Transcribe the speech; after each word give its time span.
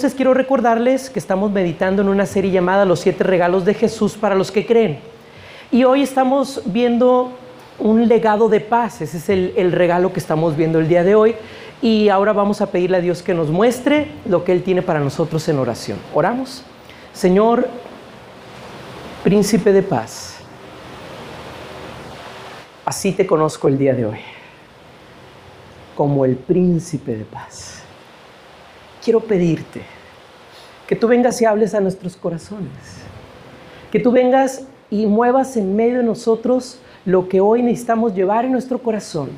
Entonces 0.00 0.16
quiero 0.16 0.32
recordarles 0.32 1.10
que 1.10 1.18
estamos 1.18 1.50
meditando 1.50 2.00
en 2.00 2.08
una 2.08 2.24
serie 2.24 2.50
llamada 2.50 2.86
Los 2.86 3.00
siete 3.00 3.22
regalos 3.22 3.66
de 3.66 3.74
Jesús 3.74 4.16
para 4.16 4.34
los 4.34 4.50
que 4.50 4.64
creen. 4.64 4.98
Y 5.70 5.84
hoy 5.84 6.00
estamos 6.00 6.62
viendo 6.64 7.32
un 7.78 8.08
legado 8.08 8.48
de 8.48 8.60
paz. 8.60 9.02
Ese 9.02 9.18
es 9.18 9.28
el, 9.28 9.72
regalo 9.72 10.10
que 10.10 10.18
estamos 10.18 10.56
viendo 10.56 10.78
el 10.78 10.88
día 10.88 11.04
de 11.04 11.14
hoy. 11.14 11.34
Y 11.82 12.08
ahora 12.08 12.32
vamos 12.32 12.62
a 12.62 12.70
pedirle 12.70 12.96
a 12.96 13.00
Dios 13.02 13.22
que 13.22 13.34
nos 13.34 13.50
muestre 13.50 14.08
lo 14.24 14.42
que 14.42 14.52
Él 14.52 14.62
tiene 14.62 14.80
para 14.80 15.00
nosotros 15.00 15.46
en 15.50 15.58
oración. 15.58 15.98
Oramos. 16.14 16.62
Señor, 17.12 17.68
príncipe 19.22 19.70
de 19.70 19.82
paz, 19.82 20.36
así 22.86 23.12
te 23.12 23.26
conozco 23.26 23.68
el 23.68 23.76
día 23.76 23.92
de 23.92 24.06
hoy, 24.06 24.20
como 25.94 26.24
el 26.24 26.36
príncipe 26.36 27.16
de 27.16 27.24
paz 27.26 27.79
quiero 29.02 29.20
pedirte 29.20 29.82
que 30.86 30.96
tú 30.96 31.06
vengas 31.06 31.40
y 31.40 31.44
hables 31.44 31.74
a 31.74 31.80
nuestros 31.80 32.16
corazones, 32.16 32.72
que 33.92 34.00
tú 34.00 34.10
vengas 34.10 34.64
y 34.90 35.06
muevas 35.06 35.56
en 35.56 35.76
medio 35.76 35.98
de 35.98 36.02
nosotros 36.02 36.80
lo 37.04 37.28
que 37.28 37.40
hoy 37.40 37.62
necesitamos 37.62 38.14
llevar 38.14 38.44
en 38.44 38.52
nuestro 38.52 38.80
corazón 38.80 39.30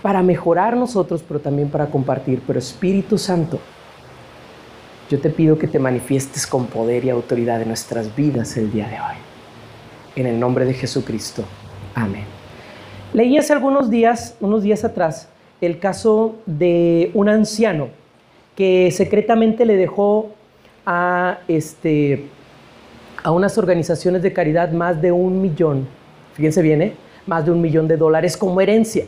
para 0.00 0.22
mejorar 0.22 0.76
nosotros, 0.76 1.22
pero 1.26 1.40
también 1.40 1.68
para 1.68 1.86
compartir. 1.86 2.40
Pero 2.46 2.58
Espíritu 2.58 3.18
Santo, 3.18 3.58
yo 5.10 5.20
te 5.20 5.30
pido 5.30 5.58
que 5.58 5.68
te 5.68 5.78
manifiestes 5.78 6.46
con 6.46 6.66
poder 6.66 7.04
y 7.04 7.10
autoridad 7.10 7.60
en 7.60 7.68
nuestras 7.68 8.14
vidas 8.16 8.56
el 8.56 8.72
día 8.72 8.88
de 8.88 8.94
hoy. 8.94 9.16
En 10.16 10.26
el 10.26 10.40
nombre 10.40 10.64
de 10.64 10.74
Jesucristo. 10.74 11.44
Amén. 11.94 12.24
Leí 13.12 13.36
hace 13.36 13.52
algunos 13.52 13.90
días, 13.90 14.36
unos 14.40 14.62
días 14.62 14.84
atrás, 14.84 15.28
el 15.60 15.78
caso 15.78 16.36
de 16.46 17.10
un 17.14 17.28
anciano 17.28 17.88
que 18.58 18.90
secretamente 18.90 19.64
le 19.64 19.76
dejó 19.76 20.30
a, 20.84 21.38
este, 21.46 22.24
a 23.22 23.30
unas 23.30 23.56
organizaciones 23.56 24.20
de 24.20 24.32
caridad 24.32 24.72
más 24.72 25.00
de 25.00 25.12
un 25.12 25.40
millón, 25.40 25.86
fíjense 26.32 26.60
bien, 26.60 26.82
¿eh? 26.82 26.92
más 27.24 27.44
de 27.44 27.52
un 27.52 27.60
millón 27.60 27.86
de 27.86 27.96
dólares 27.96 28.36
como 28.36 28.60
herencia. 28.60 29.04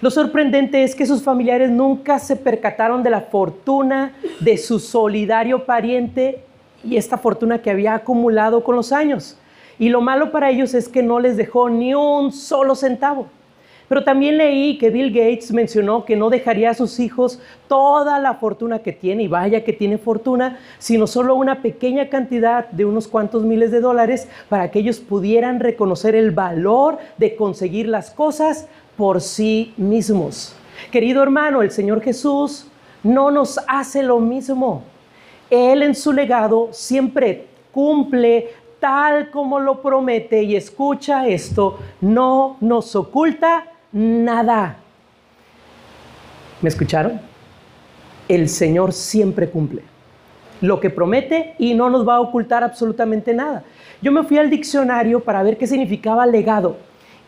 Lo 0.00 0.10
sorprendente 0.10 0.82
es 0.82 0.96
que 0.96 1.06
sus 1.06 1.22
familiares 1.22 1.70
nunca 1.70 2.18
se 2.18 2.34
percataron 2.34 3.04
de 3.04 3.10
la 3.10 3.20
fortuna 3.20 4.12
de 4.40 4.58
su 4.58 4.80
solidario 4.80 5.64
pariente 5.66 6.42
y 6.82 6.96
esta 6.96 7.16
fortuna 7.16 7.62
que 7.62 7.70
había 7.70 7.94
acumulado 7.94 8.64
con 8.64 8.74
los 8.74 8.90
años. 8.90 9.38
Y 9.78 9.88
lo 9.88 10.00
malo 10.00 10.32
para 10.32 10.50
ellos 10.50 10.74
es 10.74 10.88
que 10.88 11.04
no 11.04 11.20
les 11.20 11.36
dejó 11.36 11.70
ni 11.70 11.94
un 11.94 12.32
solo 12.32 12.74
centavo. 12.74 13.28
Pero 13.90 14.04
también 14.04 14.38
leí 14.38 14.78
que 14.78 14.88
Bill 14.88 15.10
Gates 15.12 15.50
mencionó 15.52 16.04
que 16.04 16.14
no 16.14 16.30
dejaría 16.30 16.70
a 16.70 16.74
sus 16.74 17.00
hijos 17.00 17.40
toda 17.66 18.20
la 18.20 18.34
fortuna 18.34 18.78
que 18.78 18.92
tiene, 18.92 19.24
y 19.24 19.26
vaya 19.26 19.64
que 19.64 19.72
tiene 19.72 19.98
fortuna, 19.98 20.60
sino 20.78 21.08
solo 21.08 21.34
una 21.34 21.60
pequeña 21.60 22.08
cantidad 22.08 22.68
de 22.68 22.84
unos 22.84 23.08
cuantos 23.08 23.42
miles 23.42 23.72
de 23.72 23.80
dólares 23.80 24.28
para 24.48 24.70
que 24.70 24.78
ellos 24.78 25.00
pudieran 25.00 25.58
reconocer 25.58 26.14
el 26.14 26.30
valor 26.30 26.98
de 27.18 27.34
conseguir 27.34 27.88
las 27.88 28.12
cosas 28.12 28.68
por 28.96 29.20
sí 29.20 29.74
mismos. 29.76 30.54
Querido 30.92 31.20
hermano, 31.20 31.60
el 31.60 31.72
Señor 31.72 32.00
Jesús 32.00 32.68
no 33.02 33.32
nos 33.32 33.58
hace 33.66 34.04
lo 34.04 34.20
mismo. 34.20 34.84
Él 35.50 35.82
en 35.82 35.96
su 35.96 36.12
legado 36.12 36.68
siempre 36.70 37.48
cumple 37.72 38.50
tal 38.78 39.32
como 39.32 39.58
lo 39.58 39.82
promete 39.82 40.44
y 40.44 40.54
escucha 40.54 41.26
esto, 41.26 41.80
no 42.00 42.56
nos 42.60 42.94
oculta 42.94 43.69
nada. 43.92 44.76
¿Me 46.60 46.68
escucharon? 46.68 47.20
El 48.28 48.48
Señor 48.48 48.92
siempre 48.92 49.48
cumple 49.50 49.82
lo 50.60 50.78
que 50.78 50.90
promete 50.90 51.54
y 51.58 51.74
no 51.74 51.88
nos 51.90 52.06
va 52.06 52.16
a 52.16 52.20
ocultar 52.20 52.62
absolutamente 52.62 53.32
nada. 53.32 53.64
Yo 54.02 54.12
me 54.12 54.22
fui 54.24 54.38
al 54.38 54.50
diccionario 54.50 55.20
para 55.20 55.42
ver 55.42 55.56
qué 55.56 55.66
significaba 55.66 56.26
legado. 56.26 56.76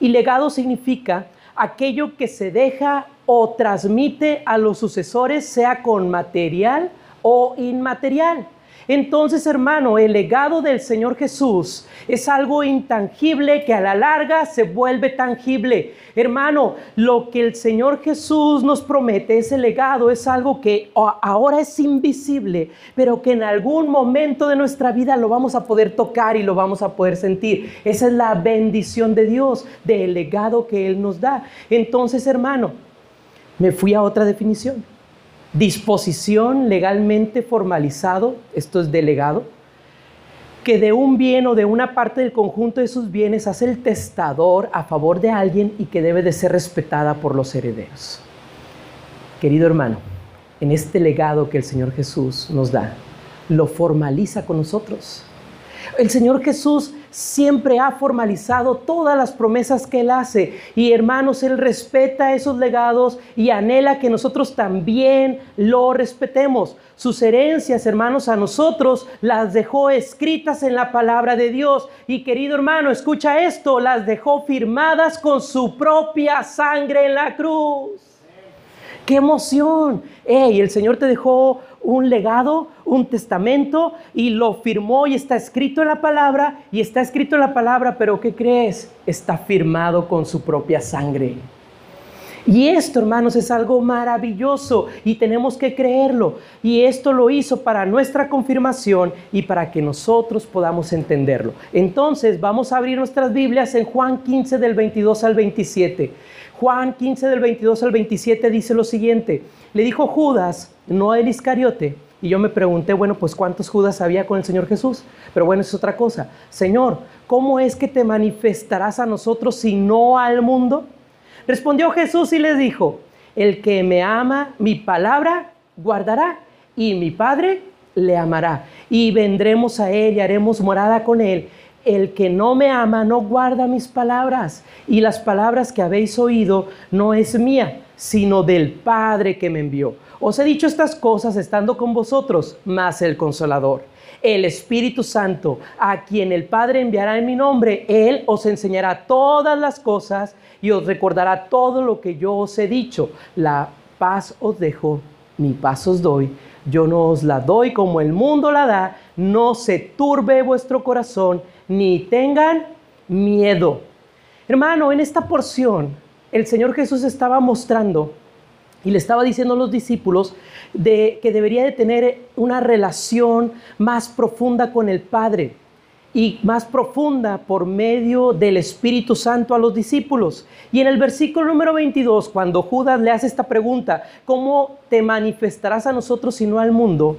Y 0.01 0.09
legado 0.09 0.51
significa 0.51 1.27
aquello 1.55 2.17
que 2.17 2.29
se 2.29 2.51
deja 2.51 3.07
o 3.27 3.55
transmite 3.57 4.43
a 4.45 4.59
los 4.59 4.79
sucesores, 4.79 5.47
sea 5.47 5.83
con 5.83 6.11
material 6.11 6.91
o 7.23 7.55
inmaterial. 7.57 8.47
Entonces, 8.89 9.47
hermano, 9.47 9.99
el 9.99 10.13
legado 10.13 10.63
del 10.63 10.81
Señor 10.81 11.17
Jesús 11.17 11.87
es 12.09 12.29
algo 12.29 12.65
intangible 12.65 13.65
que 13.65 13.75
a 13.75 13.81
la 13.81 13.95
larga 13.95 14.45
se 14.47 14.65
vuelve 14.65 15.11
tangible. 15.11 15.95
Hermano, 16.17 16.77
lo 16.97 17.31
que 17.31 17.41
el 17.41 17.55
Señor 17.55 18.03
Jesús 18.03 18.63
nos 18.63 18.81
promete, 18.81 19.39
ese 19.39 19.57
legado 19.57 20.11
es 20.11 20.27
algo 20.27 20.61
que 20.61 20.91
ahora 20.95 21.61
es 21.61 21.79
invisible, 21.79 22.71
pero 22.95 23.23
que 23.23 23.33
en 23.33 23.43
algún 23.43 23.89
momento 23.89 24.49
de 24.49 24.57
nuestra 24.57 24.93
vida 24.93 25.17
lo 25.17 25.29
vamos 25.29 25.55
a 25.55 25.65
poder 25.67 25.95
tocar 25.95 26.37
y 26.37 26.43
lo 26.43 26.55
vamos 26.55 26.83
a 26.83 26.95
poder 26.95 27.17
sentir. 27.17 27.73
Esa 27.85 28.09
es 28.09 28.13
la 28.13 28.35
bendición 28.35 29.15
de 29.15 29.27
Dios, 29.27 29.67
del 29.85 30.15
legado 30.15 30.67
que 30.67 30.87
Él 30.87 31.01
nos 31.01 31.21
da. 31.21 31.45
Entonces, 31.71 32.27
hermano, 32.27 32.73
me 33.59 33.71
fui 33.73 33.95
a 33.95 34.03
otra 34.03 34.25
definición 34.25 34.92
disposición 35.53 36.69
legalmente 36.69 37.43
formalizado, 37.43 38.37
esto 38.55 38.81
es 38.81 38.91
delegado, 38.91 39.45
que 40.65 40.79
de 40.79 40.93
un 40.93 41.19
bien 41.19 41.47
o 41.47 41.55
de 41.55 41.65
una 41.65 41.95
parte 41.95 42.21
del 42.21 42.33
conjunto 42.33 42.81
de 42.81 42.89
sus 42.89 43.11
bienes 43.11 43.47
hace 43.47 43.65
el 43.65 43.83
testador 43.83 44.71
a 44.73 44.85
favor 44.85 45.21
de 45.21 45.31
alguien 45.31 45.75
y 45.79 45.87
que 45.87 46.03
debe 46.03 46.23
de 46.23 46.33
ser 46.33 46.53
respetada 46.53 47.15
por 47.15 47.35
los 47.35 47.55
herederos. 47.55 48.21
Querido 49.41 49.67
hermano, 49.67 49.99
en 50.61 50.71
este 50.71 51.01
legado 51.01 51.51
que 51.51 51.59
el 51.59 51.65
Señor 51.65 51.93
Jesús 51.93 52.49
nos 52.51 52.71
da, 52.71 52.95
lo 53.49 53.67
formaliza 53.67 54.47
con 54.47 54.59
nosotros. 54.59 55.25
El 55.99 56.11
Señor 56.11 56.43
Jesús 56.43 56.95
siempre 57.11 57.79
ha 57.79 57.93
formalizado 57.93 58.77
todas 58.77 59.17
las 59.17 59.33
promesas 59.33 59.87
que 59.87 60.01
Él 60.01 60.11
hace. 60.11 60.59
Y 60.75 60.93
hermanos, 60.93 61.43
Él 61.43 61.59
respeta 61.59 62.35
esos 62.35 62.57
legados 62.59 63.19
y 63.37 63.51
anhela 63.51 63.99
que 63.99 64.11
nosotros 64.11 64.57
también 64.57 65.41
lo 65.57 65.93
respetemos. 65.93 66.77
Sus 66.97 67.21
herencias, 67.23 67.87
hermanos, 67.87 68.29
a 68.29 68.37
nosotros 68.37 69.07
las 69.21 69.53
dejó 69.53 69.91
escritas 69.91 70.63
en 70.63 70.75
la 70.75 70.91
palabra 70.91 71.37
de 71.37 71.51
Dios. 71.51 71.89
Y 72.07 72.25
querido 72.25 72.55
hermano, 72.55 72.91
escucha 72.91 73.45
esto, 73.45 73.79
las 73.79 74.07
dejó 74.07 74.45
firmadas 74.45 75.19
con 75.19 75.41
su 75.41 75.77
propia 75.77 76.43
sangre 76.43 77.07
en 77.07 77.15
la 77.15 77.37
cruz. 77.37 78.01
¡Qué 79.05 79.17
emoción! 79.17 80.03
¡Ey! 80.25 80.61
El 80.61 80.71
Señor 80.71 80.97
te 80.97 81.07
dejó 81.07 81.61
un 81.83 82.09
legado, 82.09 82.69
un 82.85 83.07
testamento 83.07 83.95
y 84.15 84.31
lo 84.31 84.55
firmó 84.55 85.07
y 85.07 85.15
está 85.15 85.37
escrito 85.37 85.83
en 85.83 85.89
la 85.89 86.01
palabra 86.01 86.61
y 86.71 86.81
está 86.81 87.01
escrito 87.01 87.37
en 87.37 87.41
la 87.41 87.55
palabra, 87.55 87.97
pero 87.99 88.21
¿qué 88.21 88.35
crees? 88.35 88.93
Está 89.07 89.39
firmado 89.39 90.09
con 90.09 90.27
su 90.27 90.43
propia 90.43 90.81
sangre. 90.81 91.37
Y 92.45 92.69
esto, 92.69 92.99
hermanos, 92.99 93.37
es 93.37 93.53
algo 93.53 93.81
maravilloso 93.81 94.89
y 95.05 95.15
tenemos 95.15 95.57
que 95.57 95.77
creerlo. 95.77 96.39
Y 96.63 96.83
esto 96.83 97.13
lo 97.13 97.31
hizo 97.31 97.63
para 97.63 97.87
nuestra 97.87 98.29
confirmación 98.29 99.13
y 99.31 99.43
para 99.43 99.71
que 99.71 99.81
nosotros 99.81 100.45
podamos 100.45 100.93
entenderlo. 100.93 101.53
Entonces, 101.73 102.41
vamos 102.41 102.73
a 102.73 102.79
abrir 102.79 102.99
nuestras 102.99 103.33
Biblias 103.33 103.77
en 103.77 103.85
Juan 103.85 104.25
15 104.25 104.59
del 104.59 104.75
22 104.75 105.23
al 105.23 105.35
27. 105.35 106.11
Juan 106.59 106.95
15 106.95 107.29
del 107.29 107.41
22 107.41 107.83
al 107.85 107.93
27 107.93 108.51
dice 108.51 108.75
lo 108.75 108.83
siguiente. 108.83 109.43
Le 109.73 109.85
dijo 109.85 110.09
Judas, 110.09 110.75
no 110.89 111.15
el 111.15 111.29
Iscariote. 111.29 111.97
Y 112.21 112.29
yo 112.29 112.39
me 112.39 112.49
pregunté, 112.49 112.93
bueno, 112.93 113.15
pues 113.17 113.35
cuántos 113.35 113.69
Judas 113.69 114.01
había 114.01 114.27
con 114.27 114.39
el 114.39 114.45
Señor 114.45 114.67
Jesús. 114.67 115.05
Pero 115.33 115.47
bueno, 115.47 115.63
es 115.63 115.75
otra 115.75 115.97
cosa. 115.97 116.31
Señor, 116.51 116.99
¿cómo 117.29 117.61
es 117.61 117.77
que 117.77 117.89
te 117.89 118.03
manifestarás 118.03 118.99
a 118.99 119.07
nosotros 119.07 119.65
y 119.65 119.75
no 119.75 120.19
al 120.19 120.43
mundo? 120.43 120.87
Respondió 121.47 121.91
Jesús 121.91 122.33
y 122.33 122.39
les 122.39 122.59
dijo, 122.59 123.01
el 123.35 123.61
que 123.61 123.83
me 123.83 124.03
ama, 124.03 124.55
mi 124.59 124.75
palabra 124.75 125.53
guardará 125.77 126.41
y 126.77 126.95
mi 126.95 127.11
Padre 127.11 127.63
le 127.95 128.17
amará. 128.17 128.67
Y 128.89 129.11
vendremos 129.11 129.81
a 129.81 129.91
él 129.91 130.15
y 130.15 130.21
haremos 130.21 130.61
morada 130.61 131.05
con 131.05 131.21
él 131.21 131.49
el 131.85 132.13
que 132.13 132.31
no 132.31 132.55
me 132.55 132.71
ama 132.71 133.05
no 133.05 133.21
guarda 133.21 133.67
mis 133.67 133.89
palabras, 133.89 134.65
y 134.87 135.01
las 135.01 135.19
palabras 135.19 135.73
que 135.73 135.83
habéis 135.83 136.19
oído 136.19 136.69
no 136.91 137.15
es 137.15 137.39
mía, 137.39 137.81
sino 137.97 138.43
del 138.43 138.73
Padre 138.73 139.39
que 139.39 139.51
me 139.51 139.61
envió. 139.61 139.97
Os 140.21 140.39
he 140.39 140.45
dicho 140.45 140.67
estas 140.67 140.95
cosas 140.95 141.37
estando 141.37 141.77
con 141.77 141.93
vosotros, 141.93 142.57
más 142.65 143.03
el 143.03 143.17
consolador, 143.17 143.85
el 144.23 144.45
Espíritu 144.45 145.03
Santo, 145.03 145.59
a 145.79 146.05
quien 146.05 146.33
el 146.33 146.45
Padre 146.45 146.81
enviará 146.81 147.19
en 147.19 147.27
mi 147.27 147.35
nombre, 147.37 147.85
Él 147.89 148.23
os 148.27 148.47
enseñará 148.47 149.07
todas 149.07 149.59
las 149.59 149.81
cosas 149.81 150.35
y 150.61 150.71
os 150.71 150.87
recordará 150.87 151.45
todo 151.49 151.83
lo 151.83 152.01
que 152.01 152.17
yo 152.17 152.37
os 152.37 152.59
he 152.59 152.69
dicho. 152.69 153.11
La 153.37 153.69
paz 153.99 154.35
os 154.41 154.59
dejo, 154.59 155.01
mi 155.39 155.53
paz 155.53 155.87
os 155.87 156.01
doy. 156.01 156.31
Yo 156.65 156.87
no 156.87 157.09
os 157.09 157.25
la 157.25 157.41
doy 157.41 157.73
como 157.73 158.01
el 158.01 158.13
mundo 158.13 158.53
la 158.53 158.67
da, 158.67 158.97
no 159.17 159.55
se 159.55 159.79
turbe 159.79 160.43
vuestro 160.43 160.85
corazón 160.85 161.43
ni 161.67 162.01
tengan 162.01 162.67
miedo. 163.09 163.81
Hermano, 164.47 164.93
en 164.93 165.01
esta 165.01 165.27
porción 165.27 165.97
el 166.31 166.47
Señor 166.47 166.73
Jesús 166.75 167.03
estaba 167.03 167.41
mostrando 167.41 168.15
y 168.85 168.91
le 168.91 168.99
estaba 168.99 169.23
diciendo 169.23 169.55
a 169.55 169.57
los 169.57 169.71
discípulos 169.71 170.35
de 170.73 171.19
que 171.23 171.33
debería 171.33 171.65
de 171.65 171.73
tener 171.73 172.21
una 172.37 172.61
relación 172.61 173.53
más 173.79 174.09
profunda 174.09 174.73
con 174.73 174.89
el 174.89 175.01
Padre 175.01 175.55
y 176.15 176.39
más 176.43 176.65
profunda 176.65 177.39
por 177.39 177.65
medio 177.65 178.33
del 178.33 178.59
Espíritu 178.59 179.17
Santo 179.17 179.55
a 179.55 179.59
los 179.59 179.73
discípulos. 179.73 180.47
Y 180.71 180.81
en 180.81 180.87
el 180.87 180.99
versículo 180.99 181.47
número 181.47 181.73
22, 181.73 182.29
cuando 182.29 182.63
Judas 182.63 183.01
le 183.01 183.11
hace 183.11 183.27
esta 183.27 183.45
pregunta, 183.45 184.03
¿cómo 184.25 184.79
te 184.91 185.01
manifestarás 185.01 185.87
a 185.87 185.93
nosotros 185.93 186.41
y 186.41 186.47
no 186.47 186.59
al 186.59 186.73
mundo? 186.73 187.17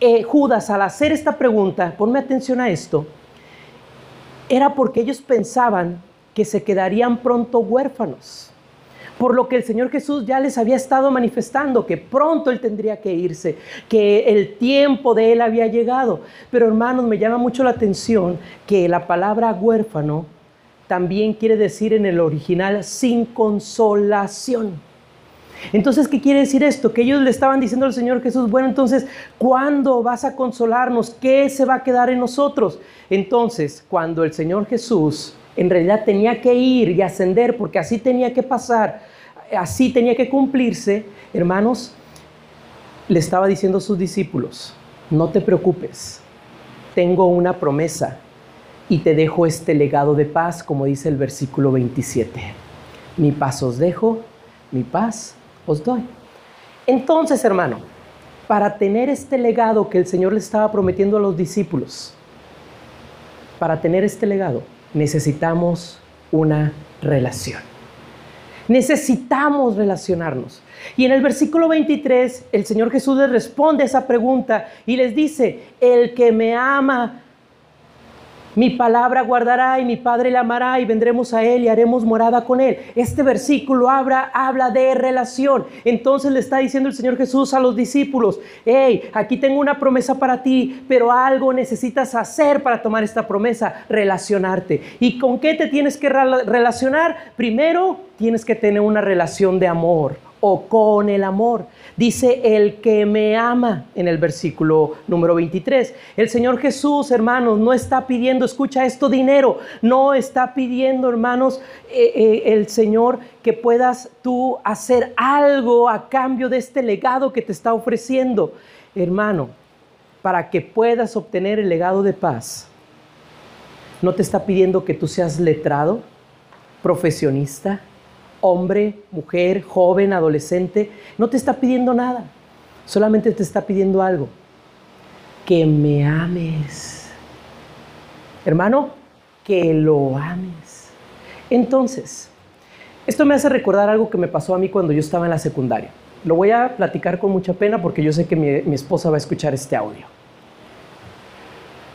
Eh, 0.00 0.22
Judas, 0.22 0.70
al 0.70 0.82
hacer 0.82 1.10
esta 1.10 1.36
pregunta, 1.36 1.94
ponme 1.98 2.20
atención 2.20 2.60
a 2.60 2.70
esto, 2.70 3.06
era 4.48 4.74
porque 4.74 5.00
ellos 5.00 5.20
pensaban 5.20 6.00
que 6.32 6.44
se 6.44 6.62
quedarían 6.62 7.18
pronto 7.18 7.58
huérfanos 7.58 8.52
por 9.18 9.34
lo 9.34 9.48
que 9.48 9.56
el 9.56 9.64
Señor 9.64 9.90
Jesús 9.90 10.24
ya 10.24 10.40
les 10.40 10.56
había 10.56 10.76
estado 10.76 11.10
manifestando 11.10 11.84
que 11.84 11.96
pronto 11.96 12.50
Él 12.50 12.60
tendría 12.60 13.00
que 13.00 13.12
irse, 13.12 13.56
que 13.88 14.20
el 14.28 14.56
tiempo 14.56 15.14
de 15.14 15.32
Él 15.32 15.42
había 15.42 15.66
llegado. 15.66 16.20
Pero 16.50 16.66
hermanos, 16.66 17.04
me 17.04 17.18
llama 17.18 17.36
mucho 17.36 17.64
la 17.64 17.70
atención 17.70 18.38
que 18.66 18.88
la 18.88 19.06
palabra 19.06 19.52
huérfano 19.52 20.26
también 20.86 21.34
quiere 21.34 21.56
decir 21.56 21.92
en 21.92 22.06
el 22.06 22.20
original 22.20 22.84
sin 22.84 23.26
consolación. 23.26 24.80
Entonces, 25.72 26.06
¿qué 26.06 26.20
quiere 26.20 26.40
decir 26.40 26.62
esto? 26.62 26.92
Que 26.92 27.02
ellos 27.02 27.20
le 27.20 27.30
estaban 27.30 27.60
diciendo 27.60 27.84
al 27.84 27.92
Señor 27.92 28.22
Jesús, 28.22 28.48
bueno, 28.48 28.68
entonces, 28.68 29.06
¿cuándo 29.38 30.02
vas 30.02 30.24
a 30.24 30.36
consolarnos? 30.36 31.10
¿Qué 31.10 31.50
se 31.50 31.64
va 31.64 31.74
a 31.74 31.82
quedar 31.82 32.10
en 32.10 32.20
nosotros? 32.20 32.78
Entonces, 33.10 33.84
cuando 33.88 34.22
el 34.22 34.32
Señor 34.32 34.66
Jesús 34.66 35.34
en 35.58 35.68
realidad 35.68 36.04
tenía 36.04 36.40
que 36.40 36.54
ir 36.54 36.90
y 36.90 37.02
ascender 37.02 37.56
porque 37.56 37.80
así 37.80 37.98
tenía 37.98 38.32
que 38.32 38.44
pasar, 38.44 39.02
así 39.58 39.92
tenía 39.92 40.14
que 40.14 40.28
cumplirse, 40.30 41.04
hermanos, 41.34 41.92
le 43.08 43.18
estaba 43.18 43.48
diciendo 43.48 43.78
a 43.78 43.80
sus 43.80 43.98
discípulos, 43.98 44.72
no 45.10 45.30
te 45.30 45.40
preocupes, 45.40 46.20
tengo 46.94 47.26
una 47.26 47.54
promesa 47.54 48.18
y 48.88 48.98
te 48.98 49.16
dejo 49.16 49.46
este 49.46 49.74
legado 49.74 50.14
de 50.14 50.26
paz, 50.26 50.62
como 50.62 50.84
dice 50.84 51.08
el 51.08 51.16
versículo 51.16 51.72
27. 51.72 52.40
Mi 53.16 53.32
paz 53.32 53.60
os 53.64 53.78
dejo, 53.78 54.20
mi 54.70 54.84
paz 54.84 55.34
os 55.66 55.82
doy. 55.82 56.04
Entonces, 56.86 57.44
hermano, 57.44 57.80
para 58.46 58.78
tener 58.78 59.08
este 59.08 59.36
legado 59.38 59.90
que 59.90 59.98
el 59.98 60.06
Señor 60.06 60.32
le 60.34 60.38
estaba 60.38 60.70
prometiendo 60.70 61.16
a 61.16 61.20
los 61.20 61.36
discípulos, 61.36 62.14
para 63.58 63.80
tener 63.80 64.04
este 64.04 64.24
legado, 64.24 64.62
necesitamos 64.94 65.98
una 66.32 66.72
relación. 67.02 67.60
Necesitamos 68.68 69.76
relacionarnos. 69.76 70.62
Y 70.96 71.06
en 71.06 71.12
el 71.12 71.22
versículo 71.22 71.68
23, 71.68 72.46
el 72.52 72.66
Señor 72.66 72.90
Jesús 72.90 73.16
les 73.16 73.30
responde 73.30 73.84
esa 73.84 74.06
pregunta 74.06 74.68
y 74.84 74.96
les 74.96 75.14
dice, 75.14 75.60
el 75.80 76.14
que 76.14 76.32
me 76.32 76.54
ama 76.54 77.22
mi 78.58 78.70
palabra 78.70 79.22
guardará 79.22 79.78
y 79.78 79.84
mi 79.84 79.96
Padre 79.96 80.32
la 80.32 80.40
amará 80.40 80.80
y 80.80 80.84
vendremos 80.84 81.32
a 81.32 81.44
Él 81.44 81.62
y 81.62 81.68
haremos 81.68 82.04
morada 82.04 82.44
con 82.44 82.60
Él. 82.60 82.78
Este 82.96 83.22
versículo 83.22 83.88
habla, 83.88 84.32
habla 84.34 84.70
de 84.70 84.96
relación. 84.96 85.64
Entonces 85.84 86.32
le 86.32 86.40
está 86.40 86.58
diciendo 86.58 86.88
el 86.88 86.94
Señor 86.96 87.16
Jesús 87.16 87.54
a 87.54 87.60
los 87.60 87.76
discípulos, 87.76 88.40
hey, 88.66 89.10
aquí 89.12 89.36
tengo 89.36 89.60
una 89.60 89.78
promesa 89.78 90.18
para 90.18 90.42
ti, 90.42 90.82
pero 90.88 91.12
algo 91.12 91.52
necesitas 91.52 92.16
hacer 92.16 92.60
para 92.64 92.82
tomar 92.82 93.04
esta 93.04 93.28
promesa, 93.28 93.84
relacionarte. 93.88 94.82
¿Y 94.98 95.20
con 95.20 95.38
qué 95.38 95.54
te 95.54 95.68
tienes 95.68 95.96
que 95.96 96.08
relacionar? 96.08 97.16
Primero, 97.36 98.00
tienes 98.16 98.44
que 98.44 98.56
tener 98.56 98.80
una 98.80 99.00
relación 99.00 99.60
de 99.60 99.68
amor 99.68 100.27
o 100.40 100.62
con 100.68 101.08
el 101.08 101.24
amor. 101.24 101.66
Dice 101.96 102.56
el 102.56 102.76
que 102.76 103.04
me 103.06 103.36
ama 103.36 103.86
en 103.94 104.08
el 104.08 104.18
versículo 104.18 104.94
número 105.06 105.34
23. 105.34 105.94
El 106.16 106.28
Señor 106.28 106.58
Jesús, 106.58 107.10
hermanos, 107.10 107.58
no 107.58 107.72
está 107.72 108.06
pidiendo, 108.06 108.44
escucha 108.44 108.86
esto, 108.86 109.08
dinero. 109.08 109.58
No 109.82 110.14
está 110.14 110.54
pidiendo, 110.54 111.08
hermanos, 111.08 111.60
eh, 111.90 112.12
eh, 112.14 112.42
el 112.52 112.68
Señor 112.68 113.18
que 113.42 113.52
puedas 113.52 114.10
tú 114.22 114.58
hacer 114.64 115.12
algo 115.16 115.88
a 115.88 116.08
cambio 116.08 116.48
de 116.48 116.58
este 116.58 116.82
legado 116.82 117.32
que 117.32 117.42
te 117.42 117.52
está 117.52 117.74
ofreciendo. 117.74 118.52
Hermano, 118.94 119.50
para 120.22 120.50
que 120.50 120.60
puedas 120.60 121.16
obtener 121.16 121.58
el 121.58 121.68
legado 121.68 122.02
de 122.02 122.12
paz, 122.12 122.68
no 124.02 124.14
te 124.14 124.22
está 124.22 124.46
pidiendo 124.46 124.84
que 124.84 124.94
tú 124.94 125.08
seas 125.08 125.40
letrado, 125.40 126.00
profesionista, 126.82 127.80
hombre, 128.40 128.94
mujer, 129.10 129.62
joven, 129.62 130.12
adolescente, 130.12 130.90
no 131.16 131.28
te 131.28 131.36
está 131.36 131.54
pidiendo 131.54 131.94
nada, 131.94 132.24
solamente 132.86 133.32
te 133.32 133.42
está 133.42 133.62
pidiendo 133.62 134.02
algo, 134.02 134.28
que 135.44 135.64
me 135.66 136.06
ames. 136.06 137.10
Hermano, 138.44 138.90
que 139.44 139.72
lo 139.72 140.16
ames. 140.16 140.88
Entonces, 141.50 142.30
esto 143.06 143.24
me 143.24 143.34
hace 143.34 143.48
recordar 143.48 143.88
algo 143.88 144.10
que 144.10 144.18
me 144.18 144.28
pasó 144.28 144.54
a 144.54 144.58
mí 144.58 144.68
cuando 144.68 144.92
yo 144.92 145.00
estaba 145.00 145.24
en 145.24 145.30
la 145.30 145.38
secundaria. 145.38 145.90
Lo 146.24 146.34
voy 146.34 146.50
a 146.50 146.76
platicar 146.76 147.18
con 147.18 147.30
mucha 147.30 147.54
pena 147.54 147.80
porque 147.80 148.02
yo 148.02 148.12
sé 148.12 148.26
que 148.26 148.36
mi, 148.36 148.74
esposa 148.74 149.08
va 149.08 149.16
a 149.16 149.18
escuchar 149.18 149.54
este 149.54 149.74
audio. 149.74 150.04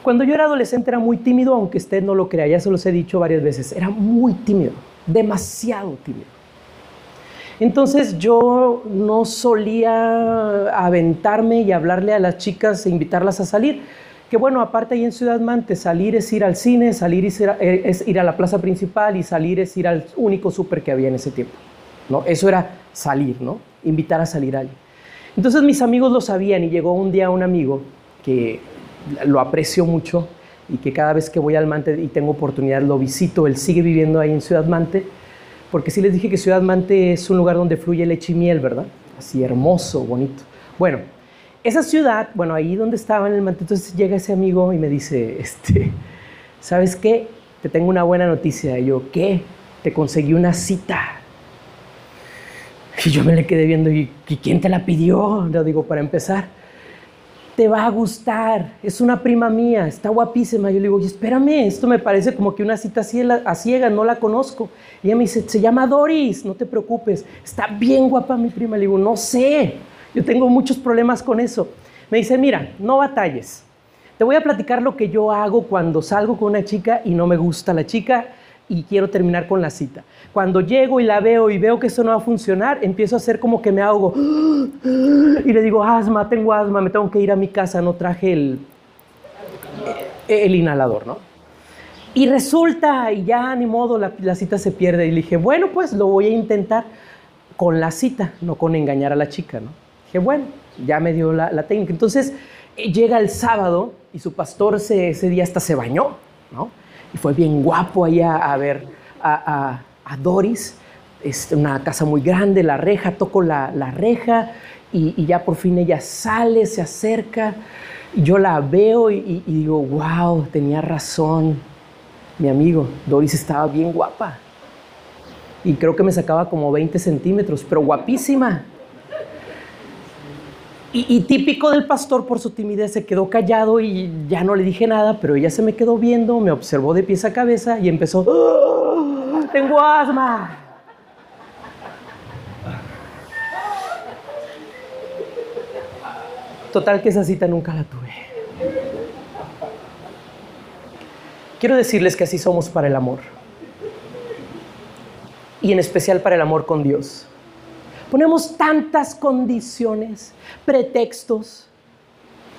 Cuando 0.04 0.26
yo 0.26 0.34
era 0.34 0.44
adolescente 0.44 0.92
era 0.92 1.00
muy 1.00 1.18
tímido, 1.18 1.54
aunque 1.54 1.78
usted 1.78 2.04
no 2.04 2.14
lo 2.14 2.28
crea, 2.28 2.46
ya 2.46 2.60
se 2.60 2.70
los 2.70 2.86
he 2.86 2.92
dicho 2.92 3.20
varias 3.20 3.42
veces, 3.42 3.72
era 3.72 3.90
muy 3.90 4.34
tímido, 4.34 4.74
demasiado 5.08 5.98
tímido. 6.04 6.28
Entonces 7.60 8.18
yo 8.18 8.84
no 8.90 9.24
solía 9.24 10.68
aventarme 10.78 11.62
y 11.62 11.72
hablarle 11.72 12.14
a 12.14 12.20
las 12.20 12.38
chicas 12.38 12.86
e 12.86 12.90
invitarlas 12.90 13.40
a 13.40 13.46
salir. 13.46 13.82
Que 14.30 14.38
bueno, 14.38 14.60
aparte 14.60 14.96
ahí 14.96 15.06
en 15.06 15.12
Ciudad 15.12 15.40
Mante, 15.40 15.76
salir 15.76 16.16
es 16.16 16.34
ir 16.34 16.44
al 16.44 16.56
cine, 16.56 16.92
salir 16.92 17.26
es 17.26 18.08
ir 18.08 18.20
a, 18.20 18.24
la 18.24 18.36
plaza 18.36 18.60
principal 18.60 19.16
y 19.16 19.24
salir 19.24 19.60
es 19.60 19.78
ir 19.78 19.88
al 19.88 20.06
único 20.18 20.52
súper 20.52 20.82
que 20.82 20.92
había 20.92 21.08
en 21.08 21.16
ese 21.16 21.32
tiempo. 21.32 21.54
¿no? 22.10 22.24
Eso 22.26 22.50
era 22.50 22.72
salir, 22.92 23.40
¿no? 23.40 23.60
Invitar 23.84 24.20
a 24.20 24.26
salir 24.26 24.58
a 24.58 24.62
alguien. 24.62 24.78
Entonces 25.38 25.62
mis 25.62 25.82
amigos 25.82 26.12
lo 26.12 26.20
sabían 26.20 26.64
y 26.64 26.70
llegó 26.70 26.94
un 26.94 27.12
día 27.12 27.30
un 27.30 27.44
amigo 27.44 27.82
que 28.24 28.60
lo 29.26 29.40
aprecio 29.40 29.86
mucho 29.86 30.28
y 30.70 30.78
que 30.78 30.94
cada 30.94 31.14
vez 31.14 31.30
que 31.30 31.40
voy 31.40 31.56
al 31.56 31.68
Mante 31.68 32.00
y 32.02 32.08
tengo 32.08 32.32
oportunidad 32.32 32.82
lo 32.82 32.98
visito, 32.98 33.48
él 33.48 33.58
sigue 33.58 33.82
viviendo 33.82 34.20
ahí 34.20 34.32
en 34.32 34.42
Ciudad 34.42 34.66
Mante 34.66 35.04
porque 35.74 35.90
sí 35.90 36.02
les 36.02 36.14
dije 36.14 36.30
que 36.30 36.38
Ciudad 36.38 36.62
Mante 36.62 37.14
es 37.14 37.30
un 37.32 37.38
lugar 37.38 37.56
donde 37.56 37.78
fluye 37.78 38.06
leche 38.06 38.32
y 38.32 38.36
miel, 38.36 38.60
¿verdad? 38.60 38.86
Así 39.18 39.44
hermoso, 39.44 40.06
bonito. 40.06 40.44
Bueno, 40.78 41.00
esa 41.64 41.82
ciudad, 41.82 42.30
bueno, 42.36 42.54
ahí 42.54 42.76
donde 42.76 42.96
estaba 42.96 43.28
en 43.28 43.34
el 43.34 43.42
Mante, 43.42 43.64
entonces 43.64 43.96
llega 43.96 44.18
ese 44.18 44.34
amigo 44.34 44.72
y 44.72 44.78
me 44.78 44.88
dice, 44.88 45.38
este, 45.40 45.92
¿sabes 46.62 46.96
qué? 46.96 47.28
Te 47.64 47.70
tengo 47.70 47.88
una 47.88 48.04
buena 48.04 48.28
noticia. 48.28 48.78
Y 48.78 48.86
yo, 48.86 49.10
¿qué? 49.12 49.42
Te 49.82 49.92
conseguí 49.92 50.36
una 50.36 50.54
cita. 50.54 51.00
Y 53.04 53.10
yo 53.10 53.24
me 53.24 53.36
le 53.36 53.48
quedé 53.48 53.66
viendo, 53.66 53.90
¿y 53.90 54.10
quién 54.44 54.62
te 54.62 54.70
la 54.70 54.86
pidió? 54.86 55.50
Le 55.52 55.64
digo, 55.64 55.86
para 55.86 56.02
empezar 56.02 56.50
te 57.56 57.68
va 57.68 57.86
a 57.86 57.90
gustar, 57.90 58.74
es 58.82 59.00
una 59.00 59.22
prima 59.22 59.50
mía, 59.50 59.88
está 59.88 60.10
guapísima. 60.10 60.72
Yo 60.72 60.78
le 60.78 60.84
digo, 60.84 61.00
espérame, 61.00 61.68
esto 61.68 61.88
me 61.88 62.00
parece 62.00 62.34
como 62.34 62.56
que 62.56 62.64
una 62.64 62.78
cita 62.78 63.02
a 63.46 63.56
ciega, 63.56 63.90
no 63.90 64.04
la 64.04 64.16
conozco. 64.16 64.70
Y 65.04 65.08
ella 65.08 65.16
me 65.16 65.24
dice, 65.24 65.48
se 65.48 65.62
llama 65.62 65.86
Doris, 65.86 66.46
no 66.46 66.56
te 66.56 66.66
preocupes, 66.66 67.26
está 67.44 67.68
bien 67.68 68.10
guapa 68.10 68.36
mi 68.38 68.50
prima. 68.50 68.76
Le 68.76 68.82
digo, 68.82 68.98
no 68.98 69.16
sé, 69.16 69.76
yo 70.16 70.26
tengo 70.26 70.50
muchos 70.50 70.78
problemas 70.78 71.22
con 71.22 71.40
eso. 71.40 71.68
Me 72.10 72.18
dice, 72.20 72.38
mira, 72.38 72.72
no 72.80 72.98
batalles. 72.98 73.64
Te 74.18 74.24
voy 74.24 74.36
a 74.36 74.42
platicar 74.42 74.82
lo 74.82 74.96
que 74.96 75.10
yo 75.10 75.32
hago 75.32 75.64
cuando 75.64 76.02
salgo 76.02 76.38
con 76.38 76.52
una 76.52 76.64
chica 76.64 77.02
y 77.06 77.12
no 77.12 77.28
me 77.28 77.38
gusta 77.38 77.74
la 77.74 77.86
chica 77.86 78.28
y 78.70 78.84
quiero 78.84 79.10
terminar 79.10 79.48
con 79.48 79.62
la 79.62 79.70
cita. 79.70 80.04
Cuando 80.32 80.62
llego 80.62 81.00
y 81.00 81.04
la 81.04 81.20
veo 81.20 81.50
y 81.50 81.58
veo 81.58 81.80
que 81.80 81.88
eso 81.88 82.04
no 82.04 82.12
va 82.12 82.18
a 82.18 82.22
funcionar, 82.22 82.80
empiezo 82.82 83.16
a 83.16 83.18
hacer 83.18 83.40
como 83.40 83.62
que 83.62 83.72
me 83.72 83.82
ahogo. 83.82 84.14
Y 85.46 85.52
le 85.52 85.62
digo, 85.62 85.84
asma, 85.84 86.30
tengo 86.30 86.54
asma, 86.54 86.82
me 86.82 86.90
tengo 86.90 87.10
que 87.12 87.20
ir 87.20 87.32
a 87.32 87.36
mi 87.36 87.50
casa, 87.50 87.82
no 87.82 87.94
traje 87.94 88.34
el, 88.34 88.60
el 90.28 90.56
inhalador, 90.56 91.06
¿no? 91.06 91.18
Y 92.14 92.28
resulta, 92.28 93.12
y 93.12 93.26
ya 93.26 93.56
ni 93.56 93.66
modo, 93.66 93.98
la, 93.98 94.14
la, 94.20 94.36
cita 94.36 94.58
se 94.58 94.72
pierde. 94.72 95.08
Y 95.08 95.10
le 95.10 95.18
dije, 95.18 95.38
bueno, 95.38 95.68
pues 95.74 95.94
lo 95.94 96.08
voy 96.08 96.28
a 96.28 96.30
intentar 96.30 96.86
con 97.58 97.80
la 97.80 97.92
cita, 97.92 98.34
no 98.42 98.56
con 98.56 98.76
engañar 98.76 99.12
a 99.12 99.16
la 99.16 99.30
chica, 99.30 99.60
¿no? 99.60 99.70
Dije, 100.06 100.20
bueno, 100.20 100.46
ya 100.86 101.00
me 101.00 101.14
dio 101.14 101.34
la, 101.34 101.52
la 101.52 101.64
técnica. 101.64 101.92
Entonces 101.92 102.34
eh, 102.78 102.92
llega 102.92 103.20
el 103.20 103.30
sábado 103.30 103.94
y 104.14 104.20
su 104.20 104.34
pastor 104.34 104.76
ese 104.76 105.30
día 105.30 105.44
hasta 105.44 105.60
se 105.60 105.76
bañó, 105.76 106.16
¿no? 106.52 106.70
Y 107.14 107.18
fue 107.18 107.34
bien 107.34 107.64
guapo 107.64 108.06
allá 108.06 108.38
a 108.38 108.58
ver 108.58 108.88
a, 109.22 109.80
Doris. 110.22 110.78
Es 111.24 111.52
una 111.52 111.82
casa 111.84 112.06
muy 112.06 112.22
grande, 112.22 112.64
la 112.64 112.78
reja, 112.78 113.12
toco 113.12 113.42
la, 113.42 113.72
la 113.74 113.92
reja 113.92 114.52
y, 114.92 115.26
ya 115.26 115.44
por 115.44 115.56
fin 115.56 115.78
ella 115.78 116.02
sale, 116.02 116.66
se 116.66 116.82
acerca. 116.82 117.56
Yo 118.16 118.38
la 118.38 118.60
veo 118.60 119.10
y, 119.10 119.44
y 119.48 119.54
digo, 119.54 119.82
wow, 119.82 120.44
tenía 120.52 120.82
razón. 120.82 121.60
Mi 122.38 122.50
amigo, 122.50 122.88
Doris 123.06 123.34
estaba 123.34 123.68
bien 123.68 123.92
guapa. 123.92 124.38
Y 125.64 125.74
creo 125.76 125.96
que 125.96 126.04
me 126.04 126.12
sacaba 126.12 126.50
como 126.50 126.72
20 126.72 127.00
centímetros, 127.00 127.66
pero 127.68 127.82
guapísima. 127.82 128.66
Y, 130.96 131.22
típico 131.22 131.72
del 131.72 131.88
pastor 131.88 132.28
por 132.28 132.40
su 132.40 132.52
timidez 132.52 132.94
se 132.94 133.04
quedó 133.04 133.28
callado 133.28 133.80
y 133.80 134.12
ya 134.30 134.44
no 134.44 134.54
le 134.54 134.64
dije 134.64 134.86
nada, 134.86 135.20
pero 135.20 135.36
ella 135.36 135.50
se 135.50 135.64
me 135.64 135.74
quedó 135.74 135.98
viendo, 135.98 136.40
me 136.40 136.52
observó 136.52 136.94
de 136.94 137.02
pies 137.02 137.26
a 137.26 137.34
cabeza 137.34 137.80
y 137.80 137.90
empezó, 137.90 138.24
¡Ah! 138.30 139.50
tengo 139.52 139.80
asma. 139.80 140.56
Total 146.72 147.02
que 147.02 147.10
esa 147.10 147.24
cita 147.24 147.48
nunca 147.48 147.74
la 147.74 147.86
tuve. 147.86 148.10
Quiero 151.60 151.76
decirles 151.76 152.16
que 152.16 152.26
así 152.26 152.38
somos 152.38 152.70
para 152.70 152.86
el 152.86 152.96
amor. 152.96 153.18
Y 155.60 155.72
en 155.72 155.80
especial 155.80 156.22
para 156.22 156.36
el 156.36 156.42
amor 156.42 156.68
con 156.68 156.84
Dios. 156.84 157.26
Ponemos 158.14 158.56
tantas 158.58 159.16
condiciones, 159.16 160.36
pretextos. 160.66 161.68